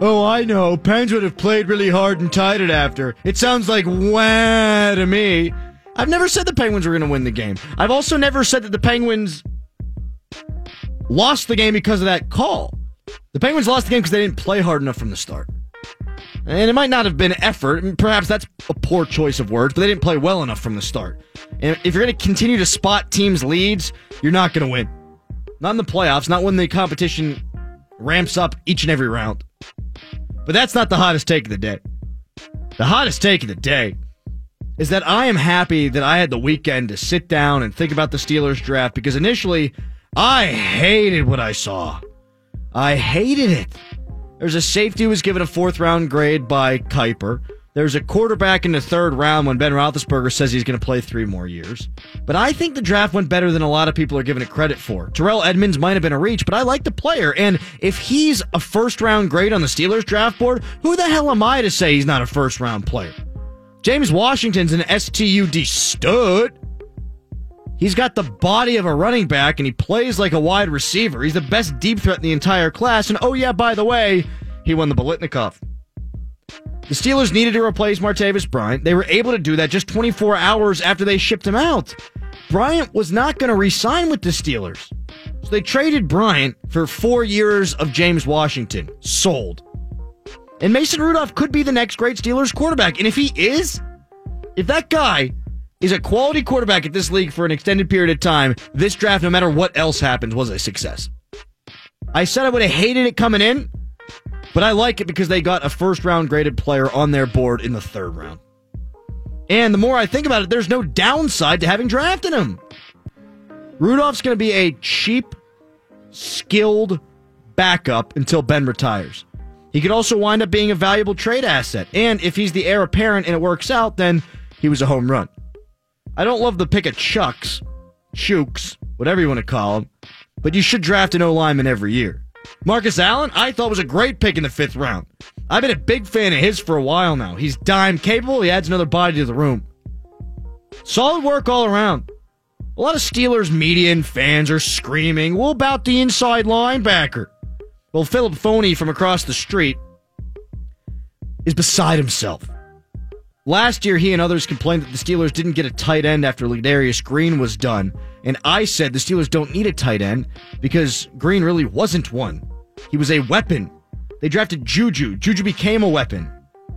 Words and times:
Oh, 0.00 0.24
I 0.24 0.44
know. 0.44 0.78
Pens 0.78 1.12
would 1.12 1.24
have 1.24 1.36
played 1.36 1.68
really 1.68 1.90
hard 1.90 2.22
and 2.22 2.32
tied 2.32 2.62
it 2.62 2.70
after. 2.70 3.16
It 3.24 3.36
sounds 3.36 3.68
like 3.68 3.84
wah 3.86 4.94
to 4.94 5.04
me. 5.04 5.52
I've 5.94 6.08
never 6.08 6.26
said 6.26 6.46
the 6.46 6.54
Penguins 6.54 6.86
were 6.86 6.92
going 6.92 7.06
to 7.06 7.12
win 7.12 7.24
the 7.24 7.30
game. 7.30 7.56
I've 7.76 7.90
also 7.90 8.16
never 8.16 8.44
said 8.44 8.62
that 8.62 8.72
the 8.72 8.78
Penguins 8.78 9.42
lost 11.10 11.48
the 11.48 11.56
game 11.56 11.74
because 11.74 12.00
of 12.00 12.06
that 12.06 12.30
call. 12.30 12.78
The 13.32 13.40
Penguins 13.40 13.68
lost 13.68 13.86
the 13.86 13.90
game 13.90 14.00
because 14.00 14.10
they 14.10 14.22
didn't 14.22 14.36
play 14.36 14.60
hard 14.60 14.82
enough 14.82 14.96
from 14.96 15.10
the 15.10 15.16
start. 15.16 15.48
And 16.46 16.70
it 16.70 16.72
might 16.72 16.90
not 16.90 17.04
have 17.04 17.16
been 17.16 17.40
effort. 17.42 17.98
Perhaps 17.98 18.28
that's 18.28 18.46
a 18.68 18.74
poor 18.74 19.04
choice 19.04 19.38
of 19.38 19.50
words, 19.50 19.74
but 19.74 19.82
they 19.82 19.86
didn't 19.86 20.02
play 20.02 20.16
well 20.16 20.42
enough 20.42 20.60
from 20.60 20.74
the 20.74 20.82
start. 20.82 21.20
And 21.60 21.78
if 21.84 21.94
you're 21.94 22.04
going 22.04 22.16
to 22.16 22.24
continue 22.24 22.56
to 22.56 22.66
spot 22.66 23.10
teams' 23.10 23.44
leads, 23.44 23.92
you're 24.22 24.32
not 24.32 24.54
going 24.54 24.66
to 24.66 24.72
win. 24.72 24.88
Not 25.60 25.70
in 25.70 25.76
the 25.76 25.84
playoffs, 25.84 26.28
not 26.28 26.42
when 26.42 26.56
the 26.56 26.68
competition 26.68 27.42
ramps 27.98 28.36
up 28.36 28.54
each 28.66 28.82
and 28.82 28.90
every 28.90 29.08
round. 29.08 29.44
But 30.46 30.52
that's 30.52 30.74
not 30.74 30.88
the 30.88 30.96
hottest 30.96 31.28
take 31.28 31.46
of 31.46 31.50
the 31.50 31.58
day. 31.58 31.78
The 32.76 32.84
hottest 32.84 33.20
take 33.20 33.42
of 33.42 33.48
the 33.48 33.54
day 33.54 33.96
is 34.78 34.90
that 34.90 35.06
I 35.06 35.26
am 35.26 35.36
happy 35.36 35.88
that 35.88 36.02
I 36.02 36.18
had 36.18 36.30
the 36.30 36.38
weekend 36.38 36.88
to 36.88 36.96
sit 36.96 37.28
down 37.28 37.62
and 37.62 37.74
think 37.74 37.92
about 37.92 38.12
the 38.12 38.16
Steelers 38.16 38.62
draft 38.62 38.94
because 38.94 39.16
initially 39.16 39.74
I 40.16 40.46
hated 40.46 41.24
what 41.24 41.40
I 41.40 41.52
saw. 41.52 42.00
I 42.78 42.94
hated 42.94 43.50
it. 43.50 43.66
There's 44.38 44.54
a 44.54 44.62
safety 44.62 45.02
who 45.02 45.10
was 45.10 45.20
given 45.20 45.42
a 45.42 45.46
fourth 45.46 45.80
round 45.80 46.10
grade 46.10 46.46
by 46.46 46.78
Kiper. 46.78 47.40
There's 47.74 47.96
a 47.96 48.00
quarterback 48.00 48.64
in 48.64 48.70
the 48.70 48.80
third 48.80 49.14
round 49.14 49.48
when 49.48 49.58
Ben 49.58 49.72
Roethlisberger 49.72 50.32
says 50.32 50.52
he's 50.52 50.62
going 50.62 50.78
to 50.78 50.84
play 50.84 51.00
three 51.00 51.24
more 51.24 51.48
years. 51.48 51.88
But 52.24 52.36
I 52.36 52.52
think 52.52 52.76
the 52.76 52.80
draft 52.80 53.14
went 53.14 53.28
better 53.28 53.50
than 53.50 53.62
a 53.62 53.68
lot 53.68 53.88
of 53.88 53.96
people 53.96 54.16
are 54.16 54.22
giving 54.22 54.44
it 54.44 54.48
credit 54.48 54.78
for. 54.78 55.10
Terrell 55.10 55.42
Edmunds 55.42 55.76
might 55.76 55.94
have 55.94 56.02
been 56.02 56.12
a 56.12 56.18
reach, 56.20 56.44
but 56.44 56.54
I 56.54 56.62
like 56.62 56.84
the 56.84 56.92
player. 56.92 57.34
And 57.34 57.58
if 57.80 57.98
he's 57.98 58.44
a 58.54 58.60
first 58.60 59.00
round 59.00 59.28
grade 59.28 59.52
on 59.52 59.60
the 59.60 59.66
Steelers 59.66 60.04
draft 60.04 60.38
board, 60.38 60.62
who 60.82 60.94
the 60.94 61.02
hell 61.02 61.32
am 61.32 61.42
I 61.42 61.62
to 61.62 61.72
say 61.72 61.94
he's 61.94 62.06
not 62.06 62.22
a 62.22 62.26
first 62.26 62.60
round 62.60 62.86
player? 62.86 63.12
James 63.82 64.12
Washington's 64.12 64.72
an 64.72 64.82
STUD 64.82 65.66
stud. 65.66 66.56
He's 67.78 67.94
got 67.94 68.14
the 68.14 68.24
body 68.24 68.76
of 68.76 68.86
a 68.86 68.94
running 68.94 69.28
back 69.28 69.60
and 69.60 69.66
he 69.66 69.72
plays 69.72 70.18
like 70.18 70.32
a 70.32 70.40
wide 70.40 70.68
receiver. 70.68 71.22
He's 71.22 71.34
the 71.34 71.40
best 71.40 71.78
deep 71.78 72.00
threat 72.00 72.18
in 72.18 72.22
the 72.22 72.32
entire 72.32 72.70
class. 72.70 73.08
And 73.08 73.18
oh, 73.22 73.34
yeah, 73.34 73.52
by 73.52 73.74
the 73.74 73.84
way, 73.84 74.26
he 74.64 74.74
won 74.74 74.88
the 74.88 74.96
Biletnikoff. 74.96 75.58
The 76.88 76.94
Steelers 76.94 77.32
needed 77.32 77.52
to 77.52 77.62
replace 77.62 78.00
Martavis 78.00 78.50
Bryant. 78.50 78.82
They 78.82 78.94
were 78.94 79.04
able 79.04 79.32
to 79.32 79.38
do 79.38 79.56
that 79.56 79.70
just 79.70 79.88
24 79.88 80.36
hours 80.36 80.80
after 80.80 81.04
they 81.04 81.18
shipped 81.18 81.46
him 81.46 81.54
out. 81.54 81.94
Bryant 82.50 82.94
was 82.94 83.12
not 83.12 83.38
going 83.38 83.48
to 83.48 83.56
re 83.56 83.70
sign 83.70 84.08
with 84.08 84.22
the 84.22 84.30
Steelers. 84.30 84.90
So 85.42 85.50
they 85.50 85.60
traded 85.60 86.08
Bryant 86.08 86.56
for 86.68 86.86
four 86.86 87.24
years 87.24 87.74
of 87.74 87.92
James 87.92 88.26
Washington. 88.26 88.88
Sold. 89.00 89.62
And 90.60 90.72
Mason 90.72 91.00
Rudolph 91.00 91.34
could 91.34 91.52
be 91.52 91.62
the 91.62 91.72
next 91.72 91.96
great 91.96 92.16
Steelers 92.16 92.54
quarterback. 92.54 92.98
And 92.98 93.06
if 93.06 93.14
he 93.14 93.32
is, 93.36 93.80
if 94.56 94.66
that 94.66 94.90
guy 94.90 95.30
is 95.80 95.92
a 95.92 96.00
quality 96.00 96.42
quarterback 96.42 96.86
at 96.86 96.92
this 96.92 97.10
league 97.10 97.32
for 97.32 97.44
an 97.44 97.52
extended 97.52 97.88
period 97.88 98.10
of 98.10 98.20
time, 98.20 98.54
this 98.74 98.94
draft, 98.94 99.22
no 99.22 99.30
matter 99.30 99.48
what 99.48 99.76
else 99.76 100.00
happens, 100.00 100.34
was 100.34 100.50
a 100.50 100.58
success. 100.58 101.08
I 102.14 102.24
said 102.24 102.46
I 102.46 102.50
would 102.50 102.62
have 102.62 102.70
hated 102.70 103.06
it 103.06 103.16
coming 103.16 103.40
in, 103.40 103.70
but 104.54 104.62
I 104.62 104.72
like 104.72 105.00
it 105.00 105.06
because 105.06 105.28
they 105.28 105.42
got 105.42 105.64
a 105.64 105.70
first 105.70 106.04
round 106.04 106.30
graded 106.30 106.56
player 106.56 106.90
on 106.90 107.10
their 107.10 107.26
board 107.26 107.60
in 107.60 107.72
the 107.72 107.80
third 107.80 108.16
round. 108.16 108.40
And 109.48 109.72
the 109.72 109.78
more 109.78 109.96
I 109.96 110.06
think 110.06 110.26
about 110.26 110.42
it, 110.42 110.50
there's 110.50 110.68
no 110.68 110.82
downside 110.82 111.60
to 111.60 111.66
having 111.66 111.88
drafted 111.88 112.32
him. 112.32 112.58
Rudolph's 113.78 114.20
going 114.20 114.32
to 114.32 114.38
be 114.38 114.52
a 114.52 114.72
cheap, 114.80 115.34
skilled 116.10 116.98
backup 117.54 118.16
until 118.16 118.42
Ben 118.42 118.66
retires. 118.66 119.24
He 119.72 119.80
could 119.80 119.90
also 119.90 120.18
wind 120.18 120.42
up 120.42 120.50
being 120.50 120.70
a 120.70 120.74
valuable 120.74 121.14
trade 121.14 121.44
asset. 121.44 121.86
And 121.94 122.20
if 122.22 122.36
he's 122.36 122.52
the 122.52 122.66
heir 122.66 122.82
apparent 122.82 123.26
and 123.26 123.34
it 123.34 123.40
works 123.40 123.70
out, 123.70 123.96
then 123.96 124.22
he 124.60 124.68
was 124.68 124.82
a 124.82 124.86
home 124.86 125.10
run. 125.10 125.28
I 126.18 126.24
don't 126.24 126.40
love 126.40 126.58
the 126.58 126.66
pick 126.66 126.84
of 126.86 126.96
Chucks, 126.96 127.62
Chooks, 128.16 128.76
whatever 128.96 129.20
you 129.20 129.28
want 129.28 129.38
to 129.38 129.44
call 129.44 129.76
him, 129.76 129.90
but 130.42 130.52
you 130.52 130.62
should 130.62 130.82
draft 130.82 131.14
an 131.14 131.22
O 131.22 131.32
lineman 131.32 131.68
every 131.68 131.92
year. 131.92 132.24
Marcus 132.64 132.98
Allen, 132.98 133.30
I 133.36 133.52
thought 133.52 133.70
was 133.70 133.78
a 133.78 133.84
great 133.84 134.18
pick 134.18 134.36
in 134.36 134.42
the 134.42 134.50
fifth 134.50 134.74
round. 134.74 135.06
I've 135.48 135.62
been 135.62 135.70
a 135.70 135.76
big 135.76 136.08
fan 136.08 136.32
of 136.32 136.40
his 136.40 136.58
for 136.58 136.76
a 136.76 136.82
while 136.82 137.14
now. 137.14 137.36
He's 137.36 137.56
dime 137.58 137.98
capable, 137.98 138.42
he 138.42 138.50
adds 138.50 138.66
another 138.66 138.84
body 138.84 139.18
to 139.18 139.26
the 139.26 139.32
room. 139.32 139.64
Solid 140.82 141.22
work 141.22 141.48
all 141.48 141.64
around. 141.64 142.10
A 142.76 142.80
lot 142.80 142.96
of 142.96 143.00
Steelers 143.00 143.52
media 143.52 143.92
and 143.92 144.04
fans 144.04 144.50
are 144.50 144.58
screaming, 144.58 145.36
well, 145.36 145.50
about 145.50 145.84
the 145.84 146.00
inside 146.00 146.46
linebacker. 146.46 147.26
Well, 147.92 148.04
Philip 148.04 148.32
Phoney 148.32 148.76
from 148.76 148.88
across 148.88 149.22
the 149.22 149.32
street 149.32 149.76
is 151.46 151.54
beside 151.54 152.00
himself. 152.00 152.42
Last 153.48 153.86
year, 153.86 153.96
he 153.96 154.12
and 154.12 154.20
others 154.20 154.46
complained 154.46 154.82
that 154.82 154.92
the 154.92 154.98
Steelers 154.98 155.32
didn't 155.32 155.52
get 155.52 155.64
a 155.64 155.70
tight 155.70 156.04
end 156.04 156.26
after 156.26 156.46
Ladarius 156.46 157.02
Green 157.02 157.38
was 157.38 157.56
done. 157.56 157.94
And 158.22 158.36
I 158.44 158.66
said 158.66 158.92
the 158.92 158.98
Steelers 158.98 159.30
don't 159.30 159.54
need 159.54 159.66
a 159.66 159.72
tight 159.72 160.02
end 160.02 160.28
because 160.60 161.08
Green 161.16 161.42
really 161.42 161.64
wasn't 161.64 162.12
one. 162.12 162.46
He 162.90 162.98
was 162.98 163.10
a 163.10 163.20
weapon. 163.20 163.70
They 164.20 164.28
drafted 164.28 164.66
Juju. 164.66 165.16
Juju 165.16 165.42
became 165.42 165.82
a 165.82 165.88
weapon. 165.88 166.30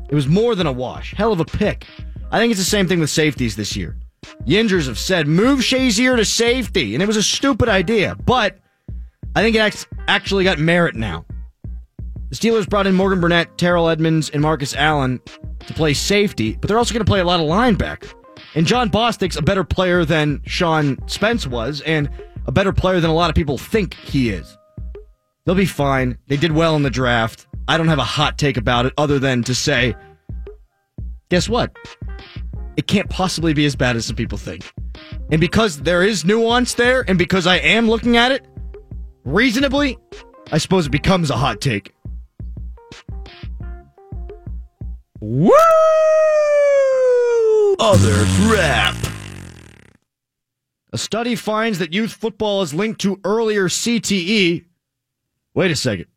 It 0.09 0.15
was 0.15 0.29
more 0.29 0.55
than 0.55 0.65
a 0.65 0.71
wash. 0.71 1.13
Hell 1.13 1.33
of 1.33 1.41
a 1.41 1.45
pick. 1.45 1.85
I 2.31 2.39
think 2.39 2.51
it's 2.51 2.61
the 2.61 2.65
same 2.65 2.87
thing 2.87 3.01
with 3.01 3.09
safeties 3.09 3.57
this 3.57 3.75
year. 3.75 3.97
Yinzers 4.45 4.87
have 4.87 4.97
said 4.97 5.27
move 5.27 5.59
Shazier 5.59 6.15
to 6.15 6.23
safety, 6.23 6.93
and 6.93 7.03
it 7.03 7.07
was 7.07 7.17
a 7.17 7.23
stupid 7.23 7.67
idea, 7.67 8.15
but 8.15 8.57
I 9.35 9.41
think 9.41 9.57
it 9.57 9.87
actually 10.07 10.45
got 10.45 10.57
merit 10.57 10.95
now. 10.95 11.25
The 12.31 12.37
Steelers 12.37 12.67
brought 12.67 12.87
in 12.87 12.95
Morgan 12.95 13.19
Burnett, 13.19 13.57
Terrell 13.57 13.89
Edmunds, 13.89 14.29
and 14.29 14.41
Marcus 14.41 14.73
Allen 14.73 15.19
to 15.67 15.73
play 15.73 15.93
safety, 15.93 16.53
but 16.53 16.69
they're 16.69 16.77
also 16.77 16.93
going 16.93 17.05
to 17.05 17.09
play 17.09 17.19
a 17.19 17.25
lot 17.25 17.41
of 17.41 17.45
linebacker. 17.45 18.13
And 18.55 18.65
Jon 18.65 18.89
Bostic's 18.89 19.35
a 19.35 19.41
better 19.41 19.65
player 19.65 20.05
than 20.05 20.41
Sean 20.45 20.97
Spence 21.09 21.45
was, 21.45 21.81
and 21.81 22.09
a 22.45 22.51
better 22.53 22.71
player 22.71 23.01
than 23.01 23.09
a 23.09 23.13
lot 23.13 23.29
of 23.29 23.35
people 23.35 23.57
think 23.57 23.95
he 23.95 24.29
is. 24.29 24.57
They'll 25.45 25.55
be 25.55 25.65
fine. 25.65 26.17
They 26.27 26.37
did 26.37 26.53
well 26.53 26.77
in 26.77 26.83
the 26.83 26.89
draft. 26.89 27.47
I 27.67 27.75
don't 27.75 27.89
have 27.89 27.99
a 27.99 28.03
hot 28.03 28.37
take 28.37 28.55
about 28.55 28.85
it 28.85 28.93
other 28.97 29.19
than 29.19 29.43
to 29.43 29.53
say, 29.53 29.93
guess 31.29 31.49
what? 31.49 31.75
It 32.77 32.87
can't 32.87 33.09
possibly 33.09 33.53
be 33.53 33.65
as 33.65 33.75
bad 33.75 33.97
as 33.97 34.05
some 34.05 34.15
people 34.15 34.37
think. 34.37 34.71
And 35.31 35.41
because 35.41 35.81
there 35.81 36.01
is 36.01 36.23
nuance 36.23 36.75
there, 36.75 37.03
and 37.09 37.17
because 37.17 37.45
I 37.45 37.57
am 37.57 37.89
looking 37.89 38.15
at 38.15 38.31
it 38.31 38.47
reasonably, 39.25 39.97
I 40.49 40.59
suppose 40.59 40.85
it 40.85 40.91
becomes 40.91 41.29
a 41.29 41.35
hot 41.35 41.59
take. 41.59 41.93
Woo! 45.21 45.51
Other 47.79 48.25
crap. 48.41 48.95
A 50.91 50.97
study 50.97 51.35
finds 51.35 51.77
that 51.77 51.93
youth 51.93 52.11
football 52.11 52.63
is 52.63 52.73
linked 52.73 52.99
to 53.01 53.19
earlier 53.23 53.67
CTE. 53.69 54.65
Wait 55.53 55.71
a 55.71 55.75
second. 55.75 56.07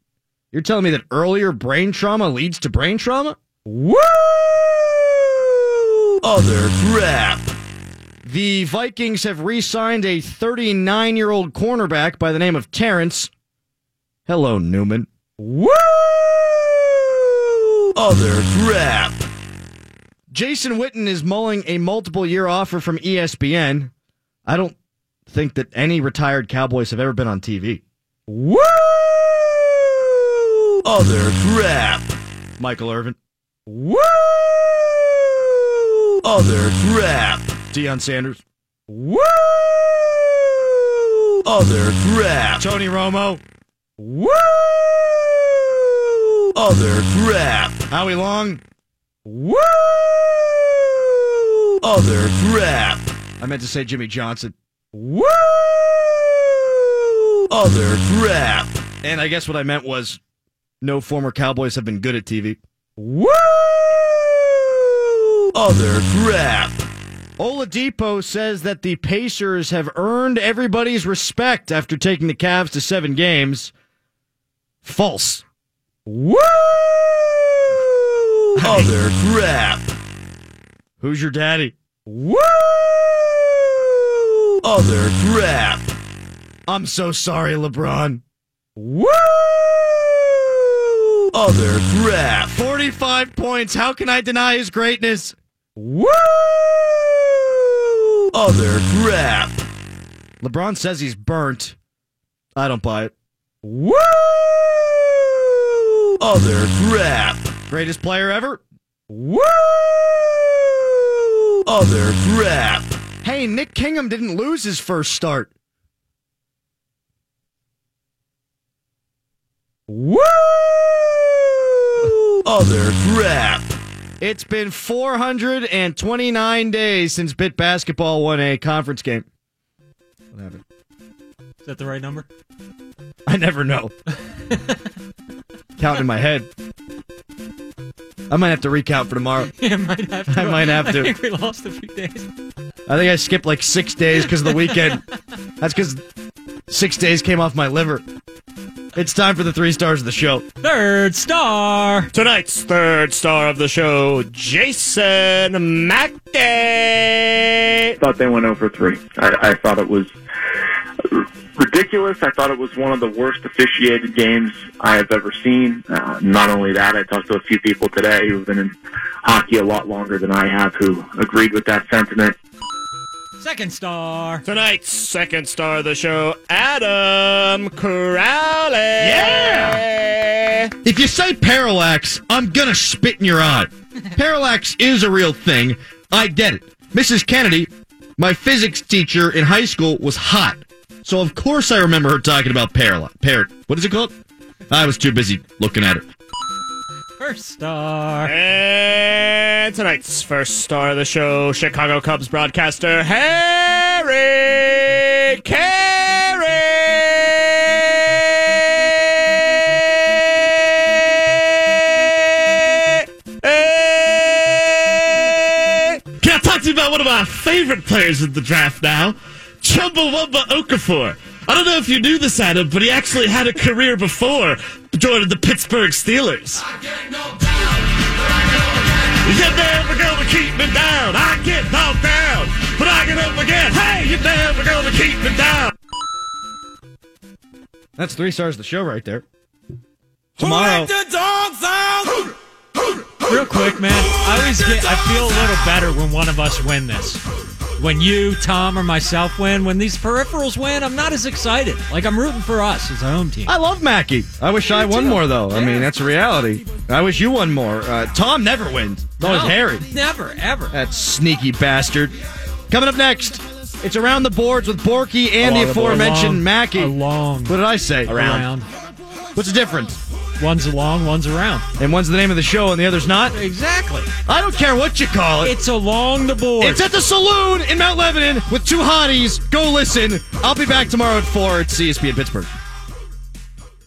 You're 0.53 0.63
telling 0.63 0.85
me 0.85 0.91
that 0.91 1.05
earlier 1.11 1.53
brain 1.53 1.93
trauma 1.93 2.31
leads 2.31 2.59
to 2.61 2.71
brain 2.71 2.97
trauma? 2.97 3.37
Woo! 3.67 3.95
Other 6.23 6.69
crap. 6.87 7.41
The 8.25 8.65
Vikings 8.65 9.25
have 9.25 9.41
re 9.41 9.61
signed 9.61 10.07
a 10.07 10.23
39 10.23 11.17
year 11.17 11.31
old 11.31 11.53
cornerback 11.53 12.19
by 12.19 12.33
the 12.33 12.39
name 12.39 12.57
of 12.57 12.71
Terence. 12.71 13.31
Hello, 14.27 14.57
Newman. 14.57 15.09
Woo! 15.37 15.69
Other 17.97 18.43
crap. 18.59 19.13
Jason 20.33 20.73
Witten 20.79 21.07
is 21.07 21.23
mulling 21.23 21.63
a 21.67 21.79
multiple 21.79 22.27
year 22.27 22.49
offer 22.49 22.81
from 22.81 22.99
ESPN. 22.99 23.93
I 24.45 24.57
don't 24.57 24.77
think 25.27 25.55
that 25.55 25.69
any 25.73 26.01
retired 26.01 26.49
Cowboys 26.49 26.91
have 26.91 26.99
ever 26.99 27.13
been 27.13 27.29
on 27.29 27.41
TV. 27.41 27.83
Woo! 28.27 28.59
Other 30.85 31.31
crap. 31.47 32.03
Michael 32.59 32.91
Irvin. 32.91 33.15
Woo! 33.65 33.97
Other 36.25 36.71
crap. 36.91 37.39
Deion 37.73 38.01
Sanders. 38.01 38.43
Woo! 38.89 39.21
Other 41.47 41.93
crap. 42.13 42.61
Tony 42.61 42.87
Romo. 42.87 43.39
Woo! 43.99 44.29
Other 46.57 47.03
crap. 47.17 47.73
Howie 47.91 48.15
Long. 48.15 48.61
Woo! 49.25 49.55
Other 51.83 52.29
crap. 52.49 52.99
I 53.43 53.47
meant 53.47 53.61
to 53.63 53.67
say 53.69 53.85
Jimmy 53.85 54.07
Johnson. 54.07 54.55
Woo! 54.93 55.25
Other 57.51 57.97
crap. 58.13 58.69
And 59.03 59.21
I 59.21 59.27
guess 59.27 59.49
what 59.49 59.57
I 59.57 59.65
meant 59.65 59.85
was 59.85 60.21
no 60.81 61.01
former 61.01 61.33
Cowboys 61.33 61.75
have 61.75 61.85
been 61.85 61.99
good 61.99 62.15
at 62.15 62.25
TV. 62.25 62.59
Woo! 62.95 63.27
Other 65.57 66.01
crap. 66.23 66.71
Oladipo 67.39 68.23
says 68.23 68.63
that 68.63 68.83
the 68.83 68.95
Pacers 68.95 69.71
have 69.71 69.91
earned 69.97 70.39
everybody's 70.39 71.05
respect 71.05 71.73
after 71.73 71.97
taking 71.97 72.29
the 72.29 72.35
Cavs 72.35 72.71
to 72.71 72.81
seven 72.81 73.15
games. 73.15 73.73
False. 74.83 75.45
Woo! 76.07 76.37
Other 78.63 79.09
crap. 79.25 79.81
Who's 80.99 81.23
your 81.23 81.31
daddy? 81.31 81.77
Woo! 82.05 82.37
Other 84.63 85.09
crap. 85.25 85.81
I'm 86.69 86.85
so 86.85 87.11
sorry, 87.11 87.55
LeBron. 87.55 88.21
Woo! 88.75 89.07
Other 91.33 91.79
crap. 92.03 92.51
45 92.51 93.35
points. 93.35 93.75
How 93.75 93.95
can 93.95 94.11
I 94.11 94.21
deny 94.21 94.59
his 94.59 94.69
greatness? 94.69 95.35
Woo! 95.75 96.07
Other 98.35 98.79
crap. 99.01 99.49
LeBron 100.43 100.77
says 100.77 101.01
he's 101.01 101.15
burnt. 101.15 101.77
I 102.55 102.69
don't 102.69 102.83
buy 102.83 103.05
it. 103.07 103.15
Woo! 103.63 103.95
Other 106.27 106.67
crap. 106.89 107.37
Greatest 107.69 108.01
player 108.01 108.31
ever? 108.31 108.63
Woo! 109.09 109.39
Other 111.67 112.13
crap. 112.31 112.83
Hey, 113.25 113.47
Nick 113.47 113.75
Kingham 113.75 114.09
didn't 114.09 114.35
lose 114.35 114.65
his 114.65 114.81
first 114.81 115.13
start. 115.13 115.53
Woo! 119.87 120.17
Other 122.47 122.91
crap. 123.13 123.61
It's 124.23 124.45
been 124.45 124.71
429 124.71 126.71
days 126.71 127.13
since 127.13 127.35
Pitt 127.35 127.55
Basketball 127.55 128.25
won 128.25 128.41
a 128.41 128.57
conference 128.57 129.03
game. 129.03 129.27
What 130.33 130.43
happened? 130.43 130.65
Is 131.61 131.67
that 131.67 131.77
the 131.77 131.85
right 131.85 132.01
number? 132.01 132.25
I 133.27 133.37
never 133.37 133.63
know. 133.63 133.91
Counting 135.85 136.01
in 136.01 136.07
my 136.07 136.17
head. 136.17 136.49
I 138.31 138.39
might 138.39 138.49
have 138.49 138.63
to 138.63 138.71
recount 138.71 139.11
for 139.11 139.17
tomorrow. 139.17 139.51
Yeah, 139.61 139.77
might 139.77 140.11
have 140.11 140.35
to. 140.35 140.41
I 140.41 140.45
might 140.47 140.69
have 140.69 140.91
to. 140.93 141.01
I 141.01 141.13
think 141.13 141.21
we 141.21 141.29
lost 141.29 141.67
a 141.67 141.71
few 141.71 141.89
days. 141.89 142.27
I 142.89 142.97
think 142.97 143.11
I 143.11 143.17
skipped 143.17 143.45
like 143.45 143.63
six 143.63 143.95
days 143.95 144.23
because 144.23 144.41
of 144.41 144.47
the 144.47 144.55
weekend. 144.55 145.03
That's 145.59 145.75
because 145.75 146.01
six 146.71 146.97
days 146.97 147.21
came 147.21 147.39
off 147.39 147.55
my 147.55 147.67
liver. 147.67 148.03
It's 148.97 149.13
time 149.13 149.37
for 149.37 149.43
the 149.43 149.53
three 149.53 149.73
stars 149.73 150.01
of 150.01 150.07
the 150.07 150.13
show. 150.13 150.41
Third 150.41 151.15
star. 151.15 152.09
Tonight's 152.09 152.63
third 152.63 153.13
star 153.13 153.51
of 153.51 153.59
the 153.59 153.69
show, 153.69 154.23
Jason 154.23 155.87
Mackey. 155.87 156.19
I 156.35 157.99
thought 158.01 158.17
they 158.17 158.27
went 158.27 158.47
over 158.47 158.71
three. 158.71 158.97
I, 159.19 159.51
I 159.51 159.55
thought 159.55 159.79
it 159.79 159.91
was 159.91 160.11
ridiculous. 161.75 162.23
I 162.23 162.31
thought 162.31 162.51
it 162.51 162.59
was 162.59 162.77
one 162.77 162.93
of 162.93 163.01
the 163.01 163.09
worst 163.09 163.45
officiated 163.45 164.15
games 164.15 164.53
I 164.81 164.97
have 164.97 165.11
ever 165.11 165.33
seen. 165.33 165.83
Uh, 165.89 166.21
not 166.23 166.51
only 166.51 166.73
that, 166.73 166.97
I 166.97 167.03
talked 167.03 167.29
to 167.29 167.37
a 167.37 167.41
few 167.41 167.59
people 167.61 167.89
today 167.89 168.29
who've 168.29 168.47
been 168.47 168.59
in 168.59 168.71
hockey 169.23 169.59
a 169.59 169.65
lot 169.65 169.89
longer 169.89 170.19
than 170.19 170.31
I 170.31 170.47
have 170.47 170.75
who 170.77 171.05
agreed 171.19 171.53
with 171.53 171.65
that 171.67 171.89
sentiment. 171.89 172.37
Second 173.41 173.73
star. 173.73 174.39
Tonight's 174.41 174.89
second 174.89 175.49
star 175.49 175.79
of 175.79 175.85
the 175.85 175.95
show, 175.95 176.35
Adam 176.49 177.69
Crowley. 177.71 178.77
Yeah! 178.79 180.71
If 180.85 180.99
you 180.99 181.07
say 181.07 181.35
parallax, 181.35 182.23
I'm 182.31 182.51
gonna 182.51 182.75
spit 182.75 183.21
in 183.21 183.27
your 183.27 183.41
eye. 183.41 183.67
parallax 184.17 184.77
is 184.79 185.03
a 185.03 185.11
real 185.11 185.33
thing. 185.33 185.77
I 186.11 186.29
get 186.29 186.55
it. 186.55 186.63
Mrs. 186.91 187.27
Kennedy, 187.27 187.67
my 188.17 188.33
physics 188.33 188.81
teacher 188.81 189.31
in 189.31 189.45
high 189.45 189.65
school, 189.67 189.99
was 189.99 190.17
hot. 190.17 190.57
So 191.05 191.21
of 191.21 191.35
course 191.35 191.71
I 191.71 191.79
remember 191.81 192.09
her 192.11 192.19
talking 192.19 192.51
about 192.51 192.73
parallax. 192.73 193.15
Par- 193.21 193.47
what 193.67 193.79
is 193.79 193.85
it 193.85 193.93
called? 193.93 194.11
I 194.71 194.87
was 194.87 194.97
too 194.97 195.13
busy 195.13 195.43
looking 195.61 195.85
at 195.85 195.99
it. 195.99 196.05
First 197.19 197.45
star. 197.45 198.27
And 198.29 199.75
tonight's 199.75 200.23
first 200.23 200.61
star 200.61 200.91
of 200.91 200.97
the 200.97 201.05
show, 201.05 201.53
Chicago 201.53 202.01
Cubs 202.01 202.27
broadcaster, 202.29 203.03
Harry 203.03 204.13
Caray. 205.43 205.85
Can 216.23 216.33
I 216.33 216.39
talk 216.43 216.63
to 216.63 216.67
you 216.69 216.73
about 216.73 216.91
one 216.91 217.01
of 217.01 217.07
my 217.07 217.25
favorite 217.25 217.85
players 217.85 218.23
in 218.23 218.33
the 218.33 218.41
draft 218.41 218.83
now? 218.83 219.15
Chumbawamba 219.65 220.45
Okafor. 220.53 221.17
I 221.49 221.55
don't 221.55 221.65
know 221.65 221.79
if 221.79 221.89
you 221.89 221.99
knew 221.99 222.19
this, 222.19 222.39
Adam, 222.39 222.69
but 222.69 222.83
he 222.83 222.91
actually 222.91 223.29
had 223.29 223.47
a 223.47 223.53
career 223.53 223.97
before 223.97 224.57
joining 224.97 225.29
the 225.29 225.37
Pittsburgh 225.37 225.91
Steelers. 225.91 226.63
You're 229.35 229.57
never 229.57 229.97
gonna 229.97 230.29
keep 230.29 230.53
me 230.61 230.67
down. 230.73 231.17
I 231.17 231.41
get 231.45 231.65
knocked 231.73 232.03
down, 232.03 232.47
but 232.79 232.89
I 232.89 233.07
get 233.07 233.19
up 233.19 233.37
again. 233.43 233.73
Hey, 233.73 234.07
you're 234.09 234.21
never 234.21 234.63
gonna 234.65 234.91
keep 234.93 235.17
me 235.25 235.35
down. 235.37 235.73
That's 237.97 238.15
three 238.15 238.31
stars 238.31 238.55
of 238.55 238.59
the 238.59 238.65
show 238.65 238.83
right 238.83 239.05
there. 239.05 239.25
Tomorrow, 240.37 240.87
Real 243.33 243.47
quick, 243.47 243.81
man. 243.81 243.93
I 243.93 244.39
always 244.41 244.61
get. 244.61 244.85
I 244.85 244.95
feel 245.09 245.25
a 245.25 245.35
little 245.41 245.65
better 245.65 245.93
when 245.93 246.13
one 246.13 246.29
of 246.29 246.39
us 246.39 246.63
win 246.65 246.87
this. 246.87 247.54
When 247.85 248.01
you, 248.01 248.35
Tom, 248.37 248.79
or 248.79 248.83
myself 248.83 249.39
win, 249.39 249.65
when 249.65 249.77
these 249.77 249.97
peripherals 249.97 250.57
win, 250.57 250.83
I'm 250.83 250.97
not 250.97 251.13
as 251.13 251.27
excited. 251.27 251.77
Like 251.93 252.07
I'm 252.07 252.19
rooting 252.19 252.41
for 252.41 252.63
us 252.63 252.91
as 252.91 253.03
a 253.03 253.05
home 253.11 253.31
team. 253.31 253.47
I 253.49 253.59
love 253.59 253.83
Mackey. 253.83 254.25
I 254.41 254.51
wish 254.51 254.71
I 254.71 254.87
won 254.87 255.07
more, 255.07 255.27
though. 255.27 255.51
I 255.51 255.63
mean, 255.65 255.81
that's 255.83 256.01
a 256.01 256.05
reality. 256.05 256.65
I 256.89 257.03
wish 257.03 257.21
you 257.21 257.31
won 257.31 257.53
more. 257.53 257.83
Uh, 257.83 258.07
Tom 258.15 258.43
never 258.43 258.65
wins. 258.73 259.05
It's 259.05 259.25
always 259.25 259.43
No, 259.43 259.49
Harry. 259.49 259.79
Never, 259.93 260.35
ever. 260.39 260.67
That 260.69 260.95
sneaky 260.95 261.53
bastard. 261.53 262.11
Coming 262.71 262.89
up 262.89 262.97
next, 262.97 263.41
it's 263.85 263.97
around 263.97 264.23
the 264.23 264.31
boards 264.31 264.67
with 264.67 264.81
Borky 264.81 265.31
and 265.33 265.55
Along 265.55 265.61
the 265.61 265.65
the 265.67 265.71
aforementioned 265.81 266.25
Along- 266.31 266.43
Mackey. 266.43 266.83
along. 266.83 267.41
What 267.45 267.57
did 267.57 267.65
I 267.67 267.77
say? 267.77 268.07
Around. 268.07 268.63
What's 268.63 269.49
the 269.51 269.55
difference? 269.55 269.95
One's 270.45 270.67
along, 270.67 271.07
one's 271.07 271.27
around. 271.27 271.63
And 271.81 271.91
one's 271.91 272.09
the 272.09 272.19
name 272.19 272.29
of 272.31 272.37
the 272.37 272.43
show 272.43 272.71
and 272.71 272.79
the 272.79 272.85
other's 272.85 273.09
not? 273.09 273.35
Exactly. 273.35 274.03
I 274.29 274.43
don't 274.43 274.55
care 274.55 274.77
what 274.77 275.01
you 275.01 275.07
call 275.07 275.45
it. 275.45 275.51
It's 275.51 275.69
along 275.69 276.27
the 276.27 276.35
board. 276.35 276.67
It's 276.67 276.83
at 276.83 276.93
the 276.93 277.01
saloon 277.01 277.63
in 277.63 277.79
Mount 277.79 277.99
Lebanon 277.99 278.43
with 278.53 278.67
two 278.67 278.79
hotties. 278.79 279.51
Go 279.51 279.71
listen. 279.73 280.21
I'll 280.43 280.55
be 280.55 280.67
back 280.67 280.89
tomorrow 280.89 281.17
at 281.17 281.25
4 281.25 281.61
at 281.61 281.67
CSP 281.69 282.11
in 282.11 282.15
Pittsburgh. 282.15 282.47